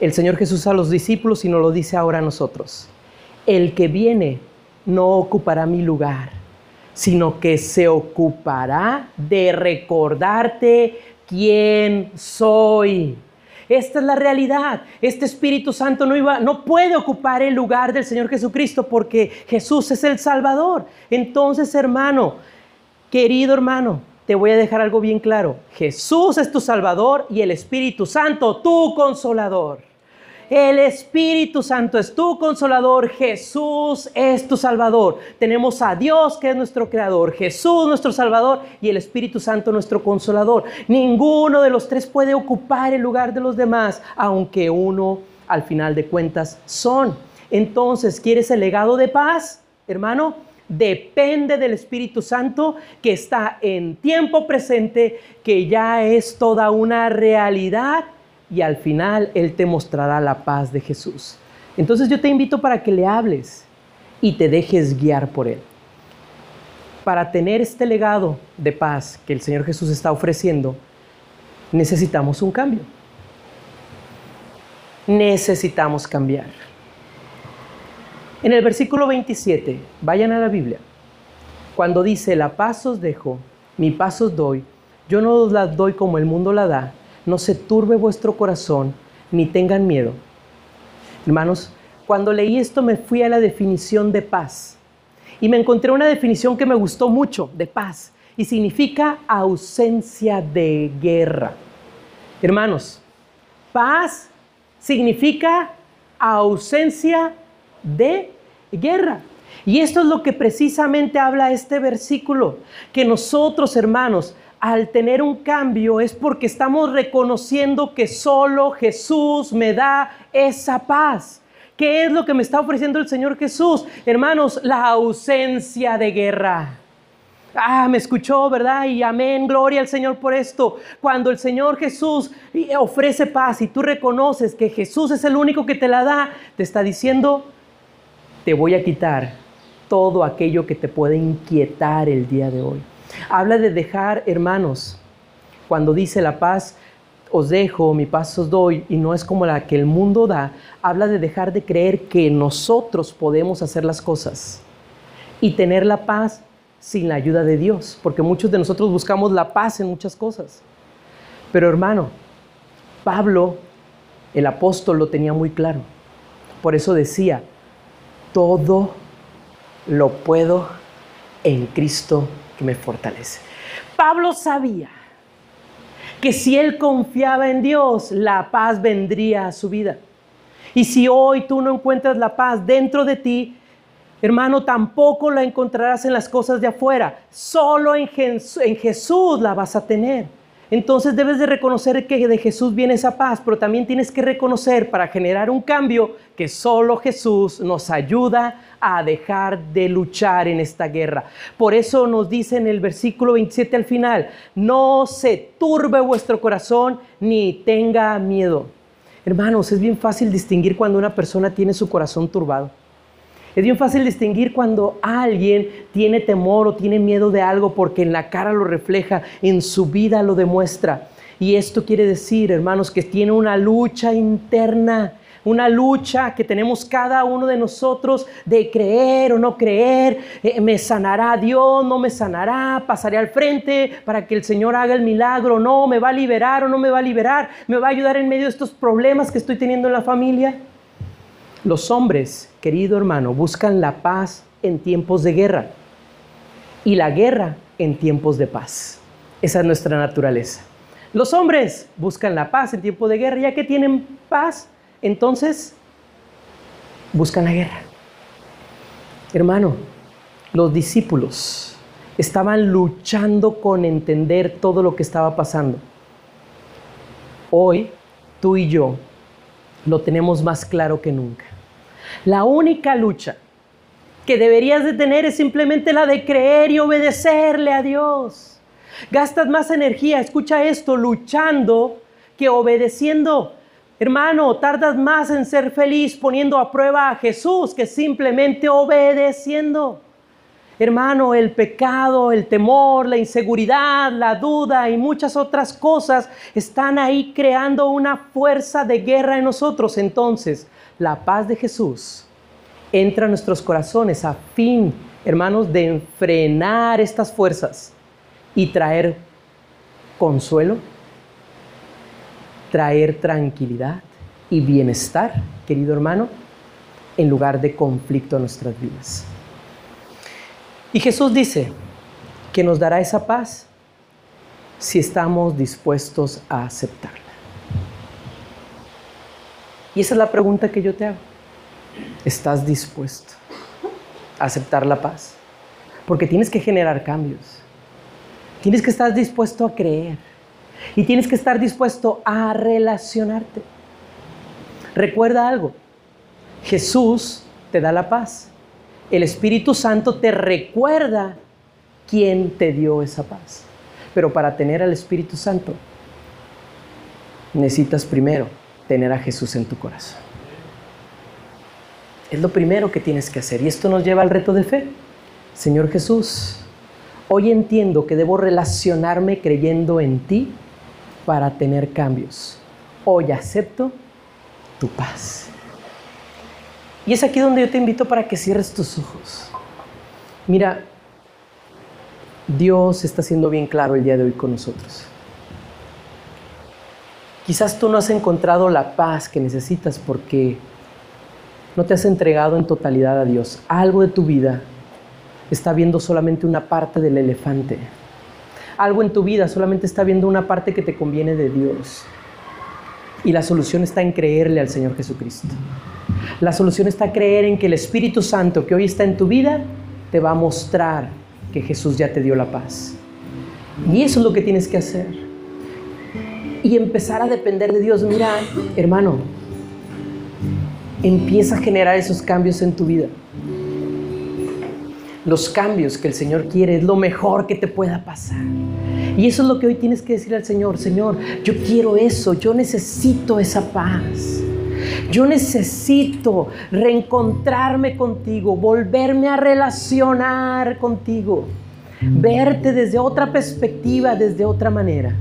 el 0.00 0.12
Señor 0.12 0.36
Jesús 0.36 0.66
a 0.66 0.72
los 0.72 0.90
discípulos 0.90 1.44
y 1.44 1.48
nos 1.48 1.60
lo 1.60 1.72
dice 1.72 1.96
ahora 1.96 2.18
a 2.18 2.22
nosotros. 2.22 2.88
El 3.46 3.74
que 3.74 3.88
viene 3.88 4.38
no 4.86 5.08
ocupará 5.18 5.66
mi 5.66 5.82
lugar, 5.82 6.30
sino 6.94 7.40
que 7.40 7.58
se 7.58 7.88
ocupará 7.88 9.08
de 9.16 9.52
recordarte 9.52 10.98
quién 11.26 12.12
soy. 12.14 13.16
Esta 13.68 13.98
es 13.98 14.04
la 14.04 14.14
realidad. 14.14 14.82
Este 15.02 15.26
Espíritu 15.26 15.72
Santo 15.72 16.06
no, 16.06 16.16
iba, 16.16 16.40
no 16.40 16.64
puede 16.64 16.96
ocupar 16.96 17.42
el 17.42 17.54
lugar 17.54 17.92
del 17.92 18.04
Señor 18.04 18.28
Jesucristo 18.28 18.84
porque 18.84 19.30
Jesús 19.46 19.90
es 19.90 20.02
el 20.04 20.18
Salvador. 20.18 20.86
Entonces, 21.10 21.74
hermano, 21.74 22.36
querido 23.10 23.52
hermano, 23.52 24.00
te 24.28 24.34
voy 24.34 24.50
a 24.50 24.58
dejar 24.58 24.82
algo 24.82 25.00
bien 25.00 25.20
claro. 25.20 25.56
Jesús 25.72 26.36
es 26.36 26.52
tu 26.52 26.60
Salvador 26.60 27.24
y 27.30 27.40
el 27.40 27.50
Espíritu 27.50 28.04
Santo 28.04 28.58
tu 28.58 28.94
consolador. 28.94 29.78
El 30.50 30.78
Espíritu 30.78 31.62
Santo 31.62 31.96
es 31.96 32.14
tu 32.14 32.38
consolador, 32.38 33.08
Jesús 33.08 34.10
es 34.14 34.46
tu 34.46 34.58
Salvador. 34.58 35.18
Tenemos 35.38 35.80
a 35.80 35.96
Dios 35.96 36.36
que 36.36 36.50
es 36.50 36.56
nuestro 36.56 36.90
Creador, 36.90 37.32
Jesús 37.32 37.86
nuestro 37.86 38.12
Salvador 38.12 38.60
y 38.82 38.90
el 38.90 38.98
Espíritu 38.98 39.40
Santo 39.40 39.72
nuestro 39.72 40.04
consolador. 40.04 40.64
Ninguno 40.88 41.62
de 41.62 41.70
los 41.70 41.88
tres 41.88 42.06
puede 42.06 42.34
ocupar 42.34 42.92
el 42.92 43.00
lugar 43.00 43.32
de 43.32 43.40
los 43.40 43.56
demás, 43.56 44.02
aunque 44.14 44.68
uno 44.68 45.20
al 45.46 45.62
final 45.62 45.94
de 45.94 46.04
cuentas 46.04 46.58
son. 46.66 47.16
Entonces, 47.50 48.20
¿quieres 48.20 48.50
el 48.50 48.60
legado 48.60 48.98
de 48.98 49.08
paz, 49.08 49.62
hermano? 49.86 50.47
Depende 50.68 51.56
del 51.56 51.72
Espíritu 51.72 52.20
Santo 52.20 52.76
que 53.00 53.12
está 53.12 53.58
en 53.62 53.96
tiempo 53.96 54.46
presente, 54.46 55.18
que 55.42 55.66
ya 55.66 56.04
es 56.04 56.36
toda 56.36 56.70
una 56.70 57.08
realidad 57.08 58.04
y 58.50 58.60
al 58.60 58.76
final 58.76 59.30
Él 59.34 59.54
te 59.54 59.64
mostrará 59.64 60.20
la 60.20 60.44
paz 60.44 60.72
de 60.72 60.80
Jesús. 60.80 61.38
Entonces 61.76 62.08
yo 62.08 62.20
te 62.20 62.28
invito 62.28 62.60
para 62.60 62.82
que 62.82 62.92
le 62.92 63.06
hables 63.06 63.64
y 64.20 64.32
te 64.32 64.48
dejes 64.48 64.98
guiar 65.00 65.28
por 65.28 65.48
Él. 65.48 65.60
Para 67.02 67.30
tener 67.30 67.62
este 67.62 67.86
legado 67.86 68.38
de 68.58 68.72
paz 68.72 69.18
que 69.26 69.32
el 69.32 69.40
Señor 69.40 69.64
Jesús 69.64 69.88
está 69.88 70.12
ofreciendo, 70.12 70.76
necesitamos 71.72 72.42
un 72.42 72.50
cambio. 72.50 72.80
Necesitamos 75.06 76.06
cambiar. 76.06 76.67
En 78.40 78.52
el 78.52 78.62
versículo 78.62 79.08
27, 79.08 79.80
vayan 80.00 80.30
a 80.30 80.38
la 80.38 80.46
Biblia, 80.46 80.78
cuando 81.74 82.04
dice, 82.04 82.36
la 82.36 82.54
paz 82.54 82.86
os 82.86 83.00
dejo, 83.00 83.40
mi 83.76 83.90
paz 83.90 84.20
os 84.20 84.36
doy, 84.36 84.62
yo 85.08 85.20
no 85.20 85.34
os 85.34 85.50
la 85.50 85.66
doy 85.66 85.94
como 85.94 86.18
el 86.18 86.24
mundo 86.24 86.52
la 86.52 86.68
da, 86.68 86.92
no 87.26 87.36
se 87.36 87.56
turbe 87.56 87.96
vuestro 87.96 88.36
corazón, 88.36 88.94
ni 89.32 89.46
tengan 89.46 89.88
miedo. 89.88 90.12
Hermanos, 91.26 91.72
cuando 92.06 92.32
leí 92.32 92.58
esto 92.58 92.80
me 92.80 92.96
fui 92.96 93.24
a 93.24 93.28
la 93.28 93.40
definición 93.40 94.12
de 94.12 94.22
paz 94.22 94.78
y 95.40 95.48
me 95.48 95.58
encontré 95.58 95.90
una 95.90 96.06
definición 96.06 96.56
que 96.56 96.64
me 96.64 96.76
gustó 96.76 97.08
mucho 97.08 97.50
de 97.54 97.66
paz 97.66 98.12
y 98.36 98.44
significa 98.44 99.18
ausencia 99.26 100.40
de 100.40 100.92
guerra. 101.02 101.54
Hermanos, 102.40 103.02
paz 103.72 104.30
significa 104.78 105.72
ausencia 106.20 107.34
de 107.82 108.30
guerra. 108.72 109.20
Y 109.64 109.80
esto 109.80 110.00
es 110.00 110.06
lo 110.06 110.22
que 110.22 110.32
precisamente 110.32 111.18
habla 111.18 111.52
este 111.52 111.78
versículo, 111.78 112.58
que 112.92 113.04
nosotros, 113.04 113.76
hermanos, 113.76 114.34
al 114.60 114.88
tener 114.88 115.22
un 115.22 115.36
cambio 115.36 116.00
es 116.00 116.14
porque 116.14 116.46
estamos 116.46 116.92
reconociendo 116.92 117.94
que 117.94 118.06
solo 118.06 118.70
Jesús 118.72 119.52
me 119.52 119.72
da 119.72 120.10
esa 120.32 120.80
paz. 120.80 121.42
¿Qué 121.76 122.04
es 122.04 122.12
lo 122.12 122.24
que 122.24 122.34
me 122.34 122.42
está 122.42 122.58
ofreciendo 122.58 122.98
el 122.98 123.08
Señor 123.08 123.38
Jesús? 123.38 123.84
Hermanos, 124.04 124.58
la 124.64 124.86
ausencia 124.88 125.96
de 125.96 126.10
guerra. 126.10 126.74
Ah, 127.54 127.88
me 127.88 127.98
escuchó, 127.98 128.50
¿verdad? 128.50 128.86
Y 128.86 129.02
amén, 129.02 129.46
gloria 129.46 129.80
al 129.80 129.88
Señor 129.88 130.16
por 130.16 130.34
esto. 130.34 130.78
Cuando 131.00 131.30
el 131.30 131.38
Señor 131.38 131.76
Jesús 131.76 132.30
ofrece 132.78 133.26
paz 133.26 133.62
y 133.62 133.68
tú 133.68 133.82
reconoces 133.82 134.54
que 134.54 134.68
Jesús 134.68 135.10
es 135.12 135.24
el 135.24 135.36
único 135.36 135.66
que 135.66 135.74
te 135.74 135.88
la 135.88 136.04
da, 136.04 136.30
te 136.56 136.62
está 136.62 136.82
diciendo, 136.82 137.46
te 138.48 138.54
voy 138.54 138.74
a 138.74 138.82
quitar 138.82 139.34
todo 139.90 140.24
aquello 140.24 140.64
que 140.64 140.74
te 140.74 140.88
puede 140.88 141.18
inquietar 141.18 142.08
el 142.08 142.26
día 142.26 142.50
de 142.50 142.62
hoy. 142.62 142.80
Habla 143.28 143.58
de 143.58 143.68
dejar, 143.68 144.22
hermanos, 144.24 144.98
cuando 145.68 145.92
dice 145.92 146.22
la 146.22 146.38
paz, 146.38 146.74
os 147.30 147.50
dejo, 147.50 147.92
mi 147.92 148.06
paz 148.06 148.38
os 148.38 148.48
doy, 148.48 148.86
y 148.88 148.96
no 148.96 149.12
es 149.12 149.22
como 149.22 149.44
la 149.44 149.66
que 149.66 149.76
el 149.76 149.84
mundo 149.84 150.26
da, 150.26 150.52
habla 150.80 151.08
de 151.08 151.18
dejar 151.18 151.52
de 151.52 151.62
creer 151.62 152.04
que 152.04 152.30
nosotros 152.30 153.12
podemos 153.12 153.60
hacer 153.60 153.84
las 153.84 154.00
cosas 154.00 154.62
y 155.42 155.50
tener 155.50 155.84
la 155.84 156.06
paz 156.06 156.42
sin 156.80 157.06
la 157.06 157.16
ayuda 157.16 157.44
de 157.44 157.58
Dios, 157.58 158.00
porque 158.02 158.22
muchos 158.22 158.50
de 158.50 158.56
nosotros 158.56 158.90
buscamos 158.90 159.30
la 159.30 159.52
paz 159.52 159.78
en 159.80 159.88
muchas 159.88 160.16
cosas. 160.16 160.62
Pero 161.52 161.68
hermano, 161.68 162.08
Pablo, 163.04 163.56
el 164.32 164.46
apóstol, 164.46 164.98
lo 164.98 165.08
tenía 165.08 165.34
muy 165.34 165.50
claro. 165.50 165.80
Por 166.62 166.74
eso 166.74 166.94
decía, 166.94 167.42
todo 168.32 168.94
lo 169.86 170.10
puedo 170.10 170.68
en 171.44 171.66
Cristo 171.66 172.28
que 172.56 172.64
me 172.64 172.74
fortalece. 172.74 173.40
Pablo 173.96 174.32
sabía 174.32 174.88
que 176.20 176.32
si 176.32 176.58
él 176.58 176.78
confiaba 176.78 177.50
en 177.50 177.62
Dios, 177.62 178.10
la 178.10 178.50
paz 178.50 178.80
vendría 178.82 179.46
a 179.46 179.52
su 179.52 179.68
vida. 179.68 179.98
Y 180.74 180.84
si 180.84 181.08
hoy 181.08 181.46
tú 181.46 181.60
no 181.62 181.74
encuentras 181.74 182.16
la 182.16 182.34
paz 182.36 182.64
dentro 182.64 183.04
de 183.04 183.16
ti, 183.16 183.56
hermano, 184.20 184.64
tampoco 184.64 185.30
la 185.30 185.42
encontrarás 185.42 186.04
en 186.04 186.12
las 186.12 186.28
cosas 186.28 186.60
de 186.60 186.66
afuera. 186.66 187.20
Solo 187.30 187.94
en, 187.94 188.08
Jesús 188.08 189.40
la 189.40 189.54
vas 189.54 189.76
a 189.76 189.86
tener. 189.86 190.26
Entonces 190.70 191.16
debes 191.16 191.38
de 191.38 191.46
reconocer 191.46 192.06
que 192.06 192.28
de 192.28 192.38
Jesús 192.38 192.74
viene 192.74 192.94
esa 192.94 193.16
paz, 193.16 193.40
pero 193.42 193.56
también 193.56 193.86
tienes 193.86 194.12
que 194.12 194.20
reconocer 194.20 194.90
para 194.90 195.08
generar 195.08 195.48
un 195.48 195.62
cambio 195.62 196.16
que 196.36 196.46
solo 196.46 196.98
Jesús 196.98 197.60
nos 197.60 197.88
ayuda 197.88 198.60
a 198.78 199.02
dejar 199.02 199.58
de 199.72 199.88
luchar 199.88 200.46
en 200.46 200.60
esta 200.60 200.88
guerra. 200.88 201.24
Por 201.56 201.72
eso 201.72 202.06
nos 202.06 202.28
dice 202.28 202.58
en 202.58 202.66
el 202.66 202.80
versículo 202.80 203.32
27 203.32 203.76
al 203.76 203.84
final, 203.84 204.28
no 204.54 205.06
se 205.06 205.52
turbe 205.58 206.00
vuestro 206.00 206.38
corazón 206.40 207.00
ni 207.18 207.62
tenga 207.64 208.18
miedo. 208.18 208.66
Hermanos, 209.24 209.72
es 209.72 209.80
bien 209.80 209.96
fácil 209.96 210.30
distinguir 210.30 210.76
cuando 210.76 210.98
una 210.98 211.14
persona 211.14 211.54
tiene 211.54 211.72
su 211.72 211.88
corazón 211.88 212.28
turbado. 212.28 212.70
Es 213.56 213.64
bien 213.64 213.76
fácil 213.76 214.04
distinguir 214.04 214.52
cuando 214.52 214.98
alguien 215.02 215.68
tiene 215.92 216.20
temor 216.20 216.68
o 216.68 216.74
tiene 216.74 216.98
miedo 216.98 217.30
de 217.30 217.42
algo 217.42 217.74
porque 217.74 218.02
en 218.02 218.12
la 218.12 218.30
cara 218.30 218.52
lo 218.52 218.64
refleja, 218.64 219.22
en 219.42 219.62
su 219.62 219.86
vida 219.86 220.22
lo 220.22 220.34
demuestra. 220.34 221.08
Y 221.40 221.54
esto 221.54 221.84
quiere 221.84 222.06
decir, 222.06 222.50
hermanos, 222.50 222.90
que 222.90 223.02
tiene 223.02 223.32
una 223.32 223.56
lucha 223.56 224.12
interna, 224.12 225.14
una 225.44 225.68
lucha 225.68 226.34
que 226.34 226.44
tenemos 226.44 226.84
cada 226.84 227.24
uno 227.24 227.46
de 227.46 227.56
nosotros 227.56 228.26
de 228.44 228.70
creer 228.70 229.32
o 229.32 229.38
no 229.38 229.56
creer, 229.56 230.18
eh, 230.42 230.60
me 230.60 230.76
sanará 230.78 231.36
Dios, 231.36 231.84
no 231.84 231.98
me 231.98 232.10
sanará, 232.10 232.82
pasaré 232.86 233.16
al 233.18 233.28
frente 233.28 233.92
para 234.04 234.26
que 234.26 234.34
el 234.34 234.44
Señor 234.44 234.74
haga 234.74 234.94
el 234.94 235.02
milagro, 235.02 235.60
no, 235.60 235.86
me 235.86 235.98
va 235.98 236.08
a 236.08 236.12
liberar 236.12 236.64
o 236.64 236.68
no 236.68 236.76
me 236.76 236.90
va 236.90 236.98
a 236.98 237.02
liberar, 237.02 237.50
me 237.66 237.78
va 237.78 237.88
a 237.88 237.90
ayudar 237.90 238.16
en 238.16 238.28
medio 238.28 238.44
de 238.44 238.50
estos 238.50 238.70
problemas 238.70 239.30
que 239.30 239.38
estoy 239.38 239.56
teniendo 239.56 239.88
en 239.88 239.94
la 239.94 240.02
familia. 240.02 240.56
Los 241.64 241.90
hombres, 241.90 242.47
querido 242.60 242.96
hermano, 242.96 243.34
buscan 243.34 243.80
la 243.80 244.02
paz 244.02 244.44
en 244.62 244.78
tiempos 244.78 245.22
de 245.22 245.32
guerra 245.32 245.66
y 246.84 246.94
la 246.94 247.10
guerra 247.10 247.56
en 247.78 247.96
tiempos 247.96 248.38
de 248.38 248.46
paz. 248.46 248.98
Esa 249.42 249.60
es 249.60 249.64
nuestra 249.64 249.98
naturaleza. 249.98 250.62
Los 251.12 251.32
hombres 251.32 251.88
buscan 251.96 252.34
la 252.34 252.50
paz 252.50 252.74
en 252.74 252.82
tiempos 252.82 253.08
de 253.08 253.18
guerra, 253.18 253.40
ya 253.40 253.54
que 253.54 253.64
tienen 253.64 254.06
paz, 254.28 254.68
entonces 255.00 255.74
buscan 257.12 257.44
la 257.44 257.52
guerra. 257.52 257.80
Hermano, 259.32 259.76
los 260.52 260.72
discípulos 260.72 261.76
estaban 262.18 262.72
luchando 262.72 263.60
con 263.60 263.84
entender 263.84 264.56
todo 264.60 264.82
lo 264.82 264.96
que 264.96 265.02
estaba 265.02 265.36
pasando. 265.36 265.78
Hoy, 267.50 267.90
tú 268.40 268.56
y 268.56 268.68
yo 268.68 268.96
lo 269.86 270.00
tenemos 270.00 270.42
más 270.42 270.64
claro 270.64 271.00
que 271.00 271.12
nunca. 271.12 271.44
La 272.24 272.44
única 272.44 272.94
lucha 272.94 273.36
que 274.26 274.36
deberías 274.36 274.84
de 274.84 274.92
tener 274.92 275.24
es 275.24 275.36
simplemente 275.36 275.92
la 275.92 276.06
de 276.06 276.24
creer 276.24 276.70
y 276.70 276.78
obedecerle 276.78 277.72
a 277.72 277.82
Dios. 277.82 278.60
Gastas 279.10 279.46
más 279.48 279.70
energía, 279.70 280.20
escucha 280.20 280.64
esto, 280.64 280.96
luchando 280.96 282.02
que 282.36 282.48
obedeciendo. 282.48 283.54
Hermano, 284.00 284.56
tardas 284.56 284.96
más 284.96 285.30
en 285.30 285.44
ser 285.44 285.70
feliz 285.70 286.16
poniendo 286.16 286.58
a 286.58 286.70
prueba 286.70 287.10
a 287.10 287.16
Jesús 287.16 287.74
que 287.74 287.86
simplemente 287.86 288.68
obedeciendo. 288.68 290.02
Hermano, 290.78 291.34
el 291.34 291.50
pecado, 291.50 292.30
el 292.30 292.46
temor, 292.46 293.06
la 293.06 293.16
inseguridad, 293.16 294.12
la 294.12 294.36
duda 294.36 294.88
y 294.88 294.96
muchas 294.96 295.36
otras 295.36 295.72
cosas 295.72 296.30
están 296.54 297.00
ahí 297.00 297.32
creando 297.34 297.88
una 297.88 298.16
fuerza 298.16 298.84
de 298.84 298.98
guerra 298.98 299.38
en 299.38 299.44
nosotros. 299.44 299.98
Entonces, 299.98 300.68
la 300.98 301.24
paz 301.24 301.46
de 301.46 301.56
Jesús 301.56 302.24
entra 302.92 303.26
a 303.26 303.28
nuestros 303.28 303.62
corazones 303.62 304.24
a 304.24 304.34
fin, 304.54 304.92
hermanos, 305.24 305.72
de 305.72 306.02
frenar 306.18 307.00
estas 307.00 307.32
fuerzas 307.32 307.92
y 308.54 308.66
traer 308.66 309.16
consuelo, 310.18 310.78
traer 312.72 313.20
tranquilidad 313.20 314.02
y 314.50 314.60
bienestar, 314.60 315.42
querido 315.66 315.92
hermano, 315.92 316.28
en 317.16 317.28
lugar 317.28 317.60
de 317.60 317.74
conflicto 317.76 318.36
a 318.36 318.38
nuestras 318.38 318.78
vidas. 318.80 319.24
Y 320.92 321.00
Jesús 321.00 321.32
dice 321.34 321.72
que 322.52 322.64
nos 322.64 322.78
dará 322.78 323.00
esa 323.00 323.26
paz 323.26 323.66
si 324.78 324.98
estamos 324.98 325.56
dispuestos 325.56 326.42
a 326.48 326.64
aceptarla. 326.64 327.27
Y 329.98 330.02
esa 330.02 330.14
es 330.14 330.18
la 330.18 330.30
pregunta 330.30 330.68
que 330.68 330.80
yo 330.80 330.94
te 330.94 331.06
hago. 331.06 331.16
¿Estás 332.24 332.64
dispuesto 332.64 333.34
a 334.38 334.44
aceptar 334.44 334.86
la 334.86 335.00
paz? 335.00 335.34
Porque 336.06 336.28
tienes 336.28 336.48
que 336.48 336.60
generar 336.60 337.02
cambios. 337.02 337.58
Tienes 338.62 338.80
que 338.80 338.90
estar 338.90 339.12
dispuesto 339.12 339.66
a 339.66 339.74
creer. 339.74 340.16
Y 340.94 341.02
tienes 341.02 341.26
que 341.26 341.34
estar 341.34 341.58
dispuesto 341.58 342.22
a 342.24 342.52
relacionarte. 342.52 343.60
Recuerda 344.94 345.48
algo. 345.48 345.72
Jesús 346.62 347.42
te 347.72 347.80
da 347.80 347.90
la 347.90 348.08
paz. 348.08 348.50
El 349.10 349.24
Espíritu 349.24 349.74
Santo 349.74 350.20
te 350.20 350.30
recuerda 350.30 351.34
quién 352.08 352.50
te 352.50 352.72
dio 352.72 353.02
esa 353.02 353.24
paz. 353.24 353.64
Pero 354.14 354.32
para 354.32 354.56
tener 354.56 354.80
al 354.80 354.92
Espíritu 354.92 355.36
Santo, 355.36 355.74
necesitas 357.52 358.04
primero 358.04 358.57
tener 358.88 359.12
a 359.12 359.18
Jesús 359.18 359.54
en 359.54 359.66
tu 359.66 359.78
corazón. 359.78 360.18
Es 362.30 362.40
lo 362.40 362.48
primero 362.48 362.90
que 362.90 363.00
tienes 363.00 363.30
que 363.30 363.38
hacer. 363.38 363.62
Y 363.62 363.68
esto 363.68 363.88
nos 363.88 364.04
lleva 364.04 364.22
al 364.22 364.30
reto 364.30 364.52
de 364.52 364.64
fe. 364.64 364.86
Señor 365.54 365.90
Jesús, 365.90 366.56
hoy 367.28 367.50
entiendo 367.50 368.06
que 368.06 368.16
debo 368.16 368.36
relacionarme 368.36 369.40
creyendo 369.40 370.00
en 370.00 370.18
ti 370.20 370.52
para 371.24 371.56
tener 371.58 371.92
cambios. 371.92 372.58
Hoy 373.04 373.32
acepto 373.32 373.92
tu 374.78 374.88
paz. 374.88 375.48
Y 377.06 377.12
es 377.12 377.22
aquí 377.22 377.40
donde 377.40 377.62
yo 377.62 377.70
te 377.70 377.78
invito 377.78 378.04
para 378.04 378.28
que 378.28 378.36
cierres 378.36 378.72
tus 378.72 378.98
ojos. 378.98 379.50
Mira, 380.46 380.84
Dios 382.46 383.04
está 383.04 383.22
siendo 383.22 383.50
bien 383.50 383.66
claro 383.66 383.94
el 383.94 384.04
día 384.04 384.16
de 384.16 384.24
hoy 384.24 384.32
con 384.32 384.52
nosotros. 384.52 385.06
Quizás 387.48 387.78
tú 387.78 387.88
no 387.88 387.96
has 387.96 388.10
encontrado 388.10 388.68
la 388.68 388.94
paz 388.94 389.26
que 389.30 389.40
necesitas 389.40 389.98
porque 389.98 390.58
no 391.76 391.84
te 391.86 391.94
has 391.94 392.04
entregado 392.04 392.58
en 392.58 392.66
totalidad 392.66 393.18
a 393.18 393.24
Dios. 393.24 393.62
Algo 393.68 394.02
de 394.02 394.08
tu 394.08 394.26
vida 394.26 394.60
está 395.50 395.72
viendo 395.72 395.98
solamente 395.98 396.44
una 396.44 396.68
parte 396.68 397.00
del 397.00 397.16
elefante. 397.16 397.78
Algo 398.76 399.02
en 399.02 399.14
tu 399.14 399.22
vida 399.22 399.48
solamente 399.48 399.86
está 399.86 400.04
viendo 400.04 400.28
una 400.28 400.46
parte 400.46 400.74
que 400.74 400.82
te 400.82 400.94
conviene 400.94 401.36
de 401.36 401.48
Dios. 401.48 402.02
Y 403.24 403.32
la 403.32 403.40
solución 403.40 403.82
está 403.82 404.02
en 404.02 404.12
creerle 404.12 404.60
al 404.60 404.68
Señor 404.68 404.94
Jesucristo. 404.94 405.48
La 406.40 406.52
solución 406.52 406.86
está 406.86 407.06
en 407.06 407.12
creer 407.12 407.46
en 407.46 407.58
que 407.58 407.64
el 407.64 407.72
Espíritu 407.72 408.20
Santo 408.20 408.66
que 408.66 408.74
hoy 408.74 408.84
está 408.84 409.04
en 409.04 409.16
tu 409.16 409.26
vida 409.26 409.62
te 410.12 410.20
va 410.20 410.32
a 410.32 410.34
mostrar 410.34 411.08
que 411.50 411.62
Jesús 411.62 411.96
ya 411.96 412.12
te 412.12 412.20
dio 412.20 412.34
la 412.34 412.52
paz. 412.52 412.94
Y 413.90 414.02
eso 414.02 414.20
es 414.20 414.24
lo 414.26 414.34
que 414.34 414.42
tienes 414.42 414.68
que 414.68 414.76
hacer. 414.76 415.27
Y 416.68 416.76
empezar 416.76 417.22
a 417.22 417.26
depender 417.26 417.72
de 417.72 417.80
Dios. 417.80 418.02
Mira, 418.02 418.28
hermano, 418.76 419.16
empieza 421.02 421.56
a 421.56 421.58
generar 421.58 421.96
esos 421.96 422.20
cambios 422.20 422.60
en 422.60 422.72
tu 422.72 422.84
vida. 422.84 423.06
Los 425.24 425.48
cambios 425.48 425.96
que 425.96 426.08
el 426.08 426.14
Señor 426.14 426.48
quiere 426.48 426.76
es 426.76 426.82
lo 426.82 426.94
mejor 426.94 427.46
que 427.46 427.54
te 427.54 427.68
pueda 427.68 428.04
pasar. 428.04 428.44
Y 429.16 429.26
eso 429.26 429.42
es 429.42 429.48
lo 429.48 429.58
que 429.58 429.66
hoy 429.66 429.76
tienes 429.76 430.02
que 430.02 430.12
decir 430.12 430.34
al 430.34 430.44
Señor. 430.44 430.76
Señor, 430.76 431.16
yo 431.42 431.54
quiero 431.66 431.96
eso, 431.96 432.34
yo 432.34 432.52
necesito 432.52 433.40
esa 433.40 433.72
paz. 433.72 434.42
Yo 435.10 435.24
necesito 435.24 436.48
reencontrarme 436.70 437.96
contigo, 437.96 438.56
volverme 438.56 439.28
a 439.28 439.38
relacionar 439.38 440.78
contigo, 440.78 441.46
verte 442.02 442.74
desde 442.74 442.98
otra 442.98 443.32
perspectiva, 443.32 444.14
desde 444.14 444.44
otra 444.44 444.68
manera. 444.68 445.14